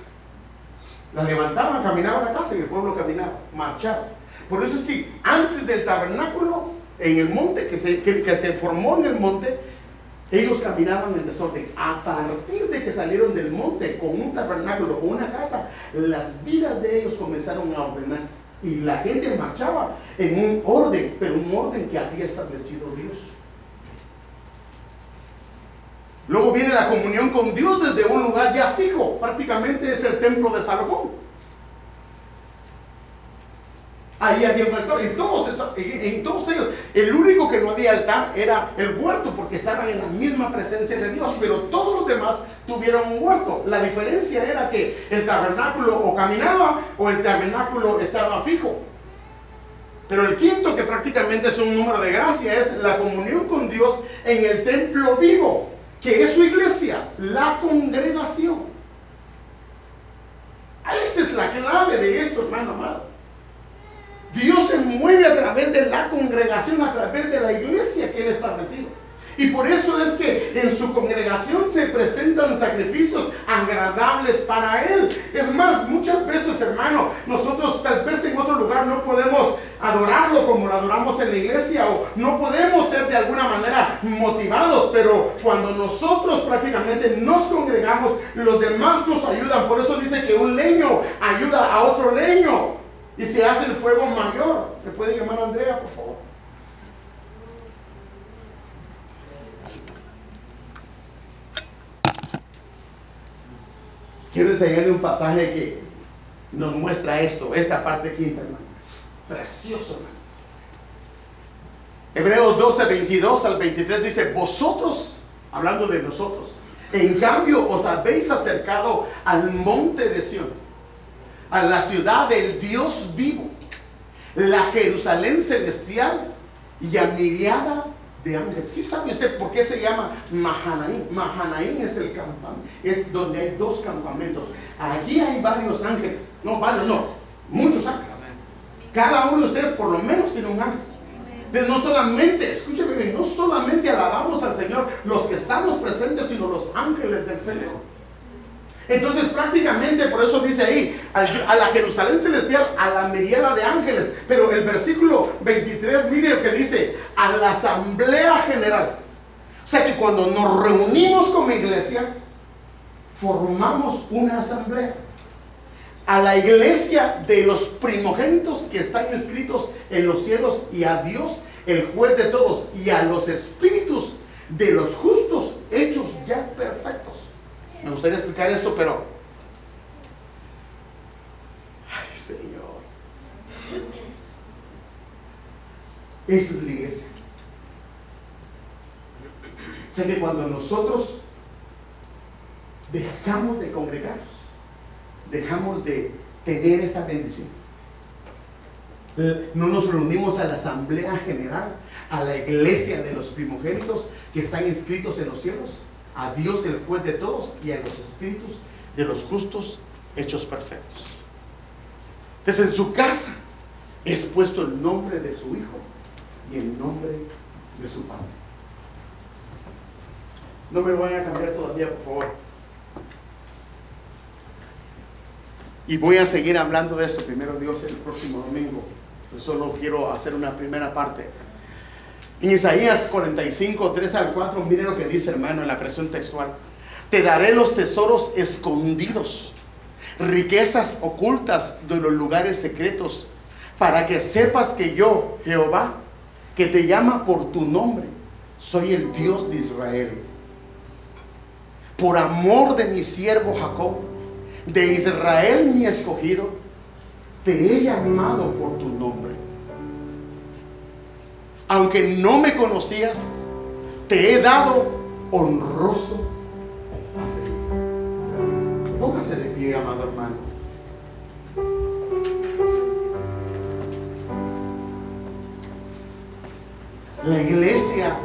[1.15, 4.09] La levantaban, caminaba la casa y el pueblo caminaba, marchaba.
[4.49, 8.99] Por eso es que antes del tabernáculo, en el monte, que se, que se formó
[8.99, 9.59] en el monte,
[10.31, 11.67] ellos caminaban en desorden.
[11.77, 16.81] A partir de que salieron del monte con un tabernáculo, o una casa, las vidas
[16.83, 18.35] de ellos comenzaron a ordenarse.
[18.63, 23.19] Y la gente marchaba en un orden, pero un orden que había establecido Dios.
[26.31, 30.51] Luego viene la comunión con Dios desde un lugar ya fijo, prácticamente es el templo
[30.51, 31.11] de Salomón.
[34.21, 35.01] Ahí había un altar.
[35.01, 39.57] En todos, en todos ellos, el único que no había altar era el huerto, porque
[39.57, 43.65] estaban en la misma presencia de Dios, pero todos los demás tuvieron un huerto.
[43.67, 48.77] La diferencia era que el tabernáculo o caminaba o el tabernáculo estaba fijo.
[50.09, 54.05] Pero el quinto, que prácticamente es un número de gracia, es la comunión con Dios
[54.25, 58.65] en el templo vivo, que es su iglesia, la congregación.
[61.03, 63.05] Esta es la clave de esto, hermano amado.
[64.35, 68.29] Dios se mueve a través de la congregación, a través de la iglesia que Él
[68.29, 68.89] ha establecido.
[69.37, 75.17] Y por eso es que en su congregación se presentan sacrificios agradables para Él.
[75.33, 80.67] Es más, muchas veces, hermano, nosotros tal vez en otro lugar no podemos adorarlo como
[80.67, 85.71] lo adoramos en la iglesia o no podemos ser de alguna manera motivados, pero cuando
[85.73, 89.69] nosotros prácticamente nos congregamos, los demás nos ayudan.
[89.69, 92.75] Por eso dice que un leño ayuda a otro leño
[93.17, 94.77] y se hace el fuego mayor.
[94.85, 96.30] ¿Me puede llamar Andrea, por favor?
[104.33, 105.83] Quiero enseñarle un pasaje que
[106.53, 108.65] nos muestra esto, esta parte quinta, hermano.
[109.29, 110.21] Precioso, hermano.
[112.15, 115.15] Hebreos 12, 22 al 23 dice, vosotros,
[115.53, 116.49] hablando de nosotros,
[116.93, 120.61] en cambio os habéis acercado al monte de Sion
[121.51, 123.51] a la ciudad del Dios vivo,
[124.37, 126.33] la Jerusalén celestial
[126.81, 127.07] y a
[128.25, 128.69] de.
[128.69, 131.05] ¿Sí sabe usted por qué se llama Mahanaim?
[131.11, 134.45] Mahanaim es el campamento, es donde hay dos campamentos.
[134.79, 137.07] Allí hay varios ángeles, no varios, no,
[137.51, 138.11] muchos ángeles.
[138.93, 140.81] Cada uno de ustedes por lo menos tiene un ángel.
[141.69, 146.71] No solamente, escúcheme bien, no solamente alabamos al Señor los que estamos presentes, sino los
[146.75, 147.90] ángeles del Señor.
[148.91, 154.07] Entonces prácticamente por eso dice ahí, a la Jerusalén celestial, a la mediana de ángeles.
[154.27, 158.97] Pero el versículo 23, mire lo que dice, a la asamblea general.
[159.63, 162.17] O sea que cuando nos reunimos como iglesia,
[163.21, 164.97] formamos una asamblea.
[166.07, 171.43] A la iglesia de los primogénitos que están escritos en los cielos y a Dios,
[171.67, 174.15] el juez de todos, y a los espíritus
[174.49, 177.10] de los justos hechos ya perfectos.
[177.83, 179.05] Me gustaría explicar esto, pero...
[181.89, 182.81] Ay, Señor.
[186.29, 187.09] Esa es la iglesia.
[189.91, 191.21] O sea que cuando nosotros
[192.93, 194.29] dejamos de congregarnos,
[195.31, 196.13] dejamos de
[196.45, 197.49] tener esta bendición,
[199.55, 201.75] no nos reunimos a la asamblea general,
[202.11, 205.71] a la iglesia de los primogénitos que están inscritos en los cielos,
[206.15, 208.53] a Dios el juez de todos y a los espíritus
[208.97, 209.79] de los justos
[210.17, 211.05] hechos perfectos.
[212.41, 213.35] Entonces en su casa
[214.05, 215.79] es puesto el nombre de su hijo
[216.53, 218.25] y el nombre de su padre.
[220.71, 222.27] No me vayan a cambiar todavía, por favor.
[225.87, 228.83] Y voy a seguir hablando de esto primero Dios el próximo domingo.
[229.39, 231.29] Solo quiero hacer una primera parte.
[232.43, 236.49] En Isaías 45, 3 al 4, miren lo que dice hermano en la presión textual.
[237.11, 239.53] Te daré los tesoros escondidos,
[240.19, 243.27] riquezas ocultas de los lugares secretos,
[243.79, 245.95] para que sepas que yo, Jehová,
[246.57, 248.07] que te llama por tu nombre,
[248.59, 250.11] soy el Dios de Israel.
[251.97, 253.97] Por amor de mi siervo Jacob,
[254.65, 256.51] de Israel mi escogido,
[257.45, 259.40] te he llamado por tu nombre.
[261.73, 263.23] Aunque no me conocías,
[264.09, 264.91] te he dado
[265.31, 266.27] honroso
[268.99, 270.35] Póngase de pie, amado hermano.
[277.25, 278.17] La iglesia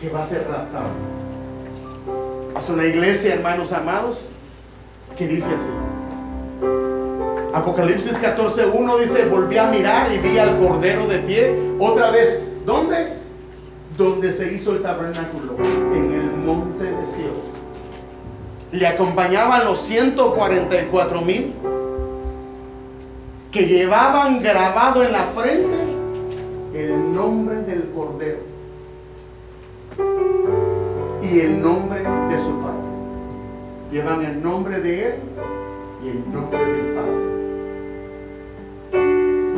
[0.00, 0.90] que va a ser raptada
[2.58, 4.32] es una iglesia, hermanos amados,
[5.16, 6.95] que dice así.
[7.56, 12.54] Apocalipsis 14.1 dice, volví a mirar y vi al Cordero de pie otra vez.
[12.66, 13.14] ¿Dónde?
[13.96, 17.32] Donde se hizo el tabernáculo, en el monte de Sion.
[18.72, 21.54] Le acompañaban los 144 mil
[23.50, 25.78] que llevaban grabado en la frente
[26.74, 28.40] el nombre del Cordero
[31.22, 32.82] y el nombre de su Padre.
[33.90, 35.14] Llevan el nombre de Él
[36.04, 37.25] y el nombre del Padre.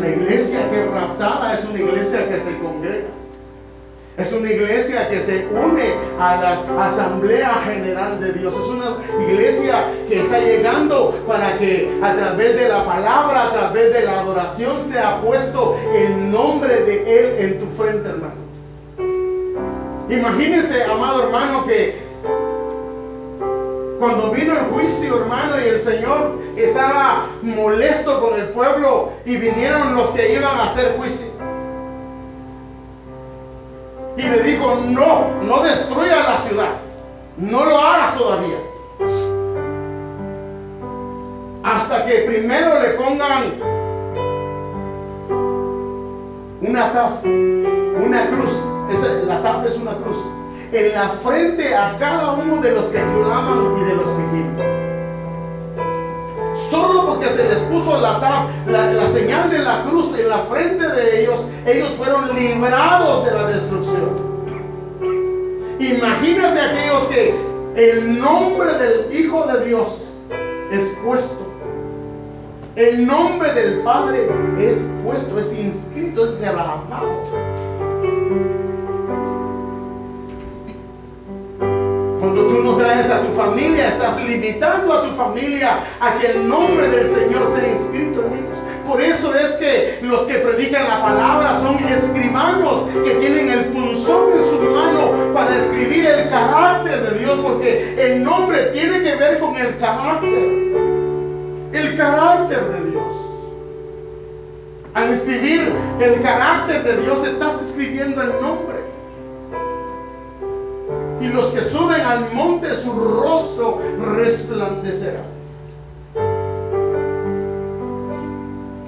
[0.01, 3.09] La iglesia que es raptada es una iglesia que se congrega.
[4.16, 8.53] Es una iglesia que se une a la Asamblea General de Dios.
[8.53, 8.96] Es una
[9.28, 14.20] iglesia que está llegando para que a través de la palabra, a través de la
[14.20, 18.49] adoración, sea puesto el nombre de Él en tu frente, hermano.
[20.11, 22.08] Imagínense, amado hermano, que
[23.99, 29.94] cuando vino el juicio, hermano, y el Señor estaba molesto con el pueblo y vinieron
[29.94, 31.28] los que iban a hacer juicio
[34.18, 36.76] y le dijo, no, no destruyas la ciudad,
[37.36, 38.59] no lo hagas todavía.
[41.62, 43.44] Hasta que primero le pongan
[46.62, 48.53] una taf, una cruz.
[49.26, 50.18] la taf es una cruz.
[50.73, 54.79] En la frente a cada uno de los que claman y de los que gimen
[56.71, 58.49] solo porque se les puso la,
[59.07, 64.29] señal de la cruz en la frente de ellos, ellos fueron librados de la destrucción.
[65.79, 67.35] Imagínate aquellos que
[67.77, 70.05] el nombre del Hijo de Dios
[70.73, 71.47] es puesto.
[72.75, 77.25] El nombre del Padre es puesto, es inscrito, es grabado.
[82.29, 86.47] Cuando tú no traes a tu familia, estás limitando a tu familia a que el
[86.47, 88.57] nombre del Señor sea inscrito en ellos.
[88.87, 94.35] Por eso es que los que predican la palabra son escribanos que tienen el punzón
[94.35, 99.39] en su mano para escribir el carácter de Dios, porque el nombre tiene que ver
[99.39, 100.29] con el carácter.
[101.72, 103.14] El carácter de Dios.
[104.93, 108.78] Al escribir el carácter de Dios, estás escribiendo el nombre.
[111.21, 115.23] Y los que suben al monte, su rostro resplandecerá.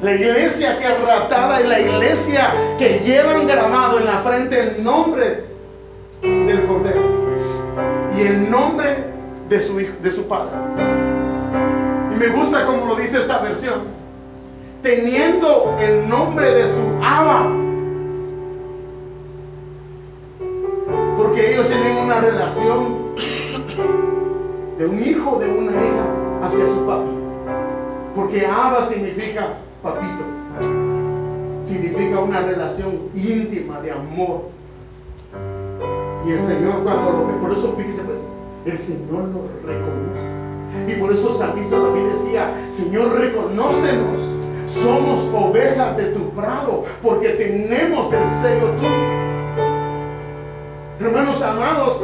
[0.02, 4.82] La iglesia que es raptada es la iglesia que llevan grabado en la frente el
[4.82, 5.44] nombre
[6.22, 7.02] del Cordero
[8.16, 9.04] y el nombre
[9.48, 10.52] de su, de su Padre.
[12.12, 14.00] Y me gusta como lo dice esta versión.
[14.82, 17.52] Teniendo el nombre de su Abba
[24.80, 26.06] de un hijo, de una hija
[26.42, 27.10] hacia su papi.
[28.16, 30.24] Porque Abba significa papito.
[31.62, 34.44] Significa una relación íntima de amor.
[36.26, 38.20] Y el Señor cuando lo ve, por eso fíjese pues,
[38.64, 40.90] el Señor lo reconoce.
[40.90, 44.18] Y por eso Salmista David decía, Señor, reconócenos.
[44.66, 49.20] Somos ovejas de tu prado, porque tenemos el sello tuyo.
[51.00, 52.02] Hermanos amados,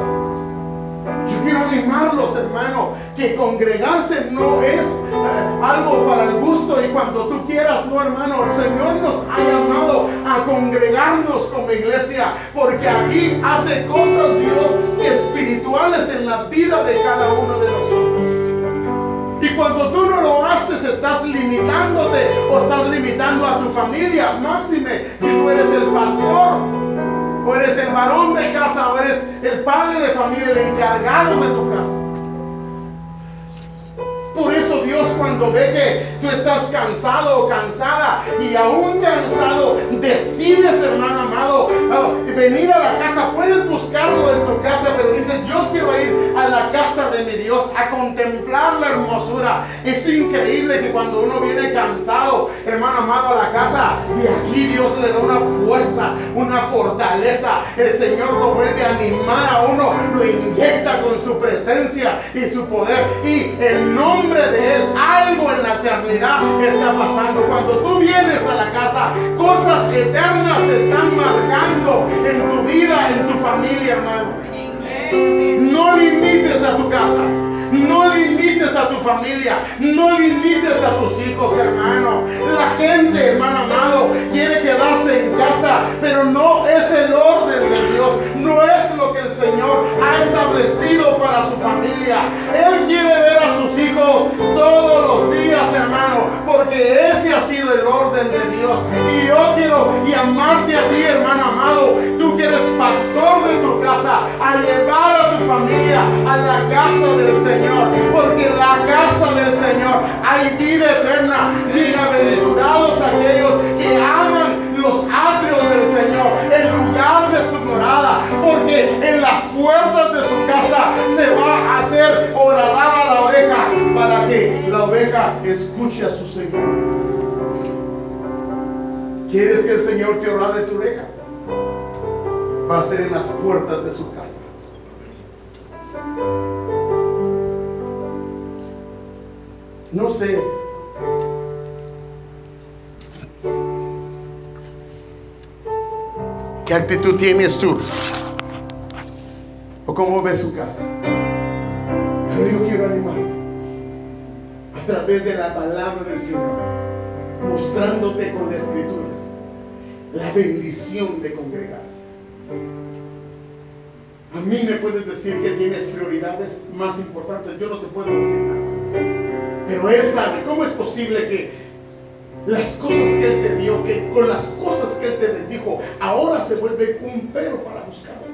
[1.28, 7.26] yo quiero animarlos, hermano, que congregarse no es eh, algo para el gusto y cuando
[7.26, 13.40] tú quieras, no hermano, el Señor nos ha llamado a congregarnos como iglesia, porque aquí
[13.44, 18.36] hace cosas Dios espirituales en la vida de cada uno de nosotros.
[19.42, 24.32] Y cuando tú no lo haces, estás limitándote o estás limitando a tu familia.
[24.42, 26.86] Máxime, si tú eres el pastor,
[27.47, 31.49] o eres el varón de casa, o eres el padre de familia, el encargado de
[31.49, 32.07] tu casa.
[34.34, 40.82] Por eso Dios cuando ve que tú estás cansado o cansada y aún cansado, decides,
[40.82, 43.30] hermano amado, ah, venir a la casa.
[43.34, 47.32] Puedes buscarlo en tu casa, pero dices, yo quiero ir a la casa de mi
[47.43, 49.66] Dios a contemplar la hermosura.
[49.84, 54.93] Es increíble que cuando uno viene cansado, hermano amado, a la casa, de aquí Dios
[55.01, 57.62] le da una fuerza, una fortaleza.
[57.76, 62.66] El Señor lo vuelve a animar a uno, lo inyecta con su presencia y su
[62.66, 63.07] poder.
[63.24, 67.43] Y el nombre de Él, algo en la eternidad está pasando.
[67.47, 73.27] Cuando tú vienes a la casa, cosas eternas se están marcando en tu vida, en
[73.27, 74.37] tu familia, hermano.
[75.72, 77.22] No limites a tu casa.
[77.73, 82.23] No limites a tu familia, no limites a tus hijos, hermano.
[82.55, 88.11] La gente, hermano amado, quiere quedarse en casa, pero no es el orden de Dios,
[88.37, 92.19] no es lo que el Señor ha establecido para su familia.
[92.55, 97.41] Él quiere ver a sus hijos todos los días, hermano, porque ese ha
[110.37, 111.53] hay vida eterna.
[111.72, 119.20] Bienaventurados aquellos que aman los atrios del Señor, el lugar de su morada, porque en
[119.22, 123.57] las puertas de su casa se va a hacer orar a la oveja
[123.95, 127.07] para que la oveja escuche a su Señor.
[129.30, 131.05] ¿Quieres que el Señor te orade tu oveja?
[132.70, 134.36] Va a ser en las puertas de su casa.
[139.97, 140.38] No sé.
[146.66, 147.78] ¿Qué actitud tienes tú?
[149.86, 150.84] ¿O cómo ves su casa?
[151.03, 153.32] Pero yo quiero animarte
[154.74, 156.42] a través de la palabra del Señor,
[157.49, 159.09] mostrándote con la escritura
[160.12, 162.05] la bendición de congregarse.
[164.34, 167.59] A mí me puedes decir que tienes prioridades más importantes.
[167.59, 168.76] Yo no te puedo decir nada.
[169.69, 171.51] Pero Él sabe, ¿cómo es posible que
[172.47, 176.45] las cosas que Él te dio, que con las cosas que Él te bendijo, ahora
[176.45, 178.27] se vuelve un pero para buscarlo?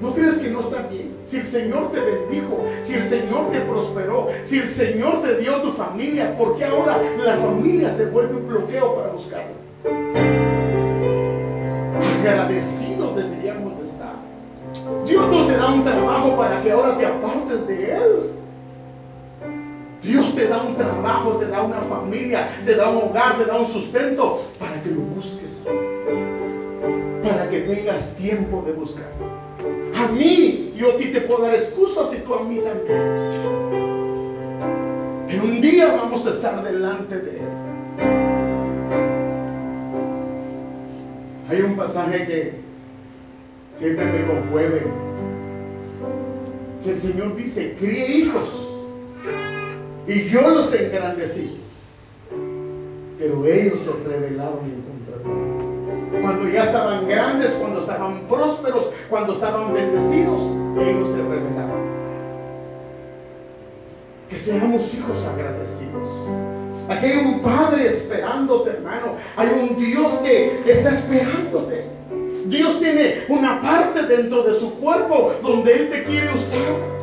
[0.00, 1.16] ¿No crees que no está bien?
[1.24, 5.60] Si el Señor te bendijo, si el Señor te prosperó, si el Señor te dio
[5.62, 9.54] tu familia, ¿por qué ahora la familia se vuelve un bloqueo para buscarlo?
[12.20, 14.14] Agradecido deberíamos de estar.
[15.06, 18.37] Dios no te da un trabajo para que ahora te apartes de Él.
[20.08, 23.58] Dios te da un trabajo, te da una familia, te da un hogar, te da
[23.58, 25.66] un sustento para que lo busques.
[27.22, 29.12] Para que tengas tiempo de buscar.
[29.94, 32.98] A mí, yo a ti te puedo dar excusas y tú a mí también.
[35.26, 37.48] Pero un día vamos a estar delante de Él.
[41.50, 42.54] Hay un pasaje que
[43.68, 44.86] siempre me conmueve.
[46.82, 48.68] Que el Señor dice, críe hijos
[50.08, 51.60] y yo los engrandecí.
[53.18, 56.22] Pero ellos se rebelaron en contra de mí.
[56.22, 60.40] Cuando ya estaban grandes, cuando estaban prósperos, cuando estaban bendecidos,
[60.80, 61.88] ellos se rebelaron.
[64.30, 66.10] Que seamos hijos agradecidos.
[66.88, 69.16] Aquí hay un Padre esperándote, hermano.
[69.36, 71.84] Hay un Dios que está esperándote.
[72.46, 76.97] Dios tiene una parte dentro de su cuerpo donde Él te quiere usar.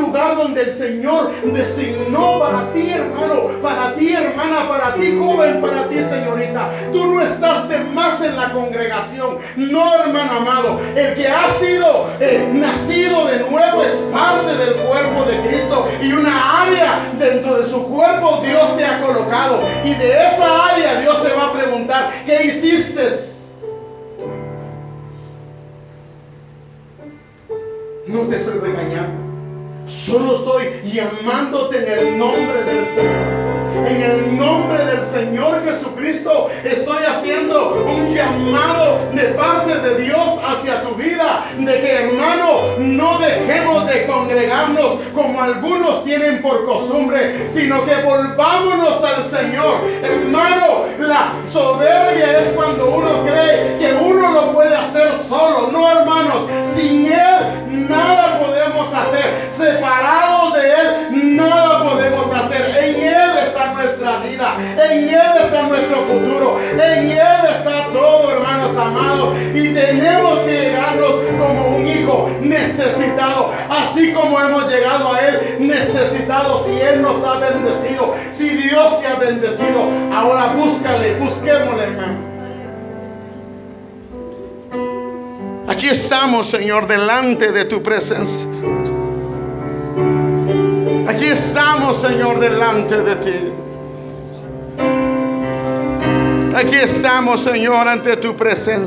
[0.00, 5.88] Lugar donde el Señor designó para ti, hermano, para ti, hermana, para ti, joven, para
[5.88, 6.70] ti, señorita.
[6.92, 9.38] Tú no estás de más en la congregación.
[9.56, 10.80] No, hermano amado.
[10.96, 16.12] El que ha sido eh, nacido de nuevo es parte del cuerpo de Cristo y
[16.12, 19.60] una área dentro de su cuerpo Dios te ha colocado.
[19.84, 23.30] Y de esa área Dios te va a preguntar, ¿qué hiciste?
[28.06, 29.29] No te estoy regañando.
[29.90, 33.59] Solo estoy llamándote en el nombre del Señor.
[33.72, 40.82] En el nombre del Señor Jesucristo estoy haciendo un llamado de parte de Dios hacia
[40.82, 47.84] tu vida, de que hermano, no dejemos de congregarnos como algunos tienen por costumbre, sino
[47.84, 49.80] que volvámonos al Señor.
[50.02, 55.70] Hermano, la soberbia es cuando uno cree que uno lo puede hacer solo.
[55.70, 59.48] No, hermanos, sin Él nada podemos hacer.
[59.50, 62.79] Separados de Él, nada podemos hacer.
[63.80, 64.56] Nuestra vida,
[64.90, 69.34] en Él está nuestro futuro, en Él está todo, hermanos amados.
[69.54, 76.66] Y tenemos que llegarnos como un hijo necesitado, así como hemos llegado a Él necesitados
[76.68, 78.14] y Él nos ha bendecido.
[78.32, 82.18] Si Dios te ha bendecido, ahora búscale, busquémosle, hermano.
[85.68, 88.46] Aquí estamos, Señor, delante de tu presencia.
[91.08, 93.60] Aquí estamos, Señor, delante de ti.
[96.54, 98.70] Aquí estamos, Señor, ante tu presencia.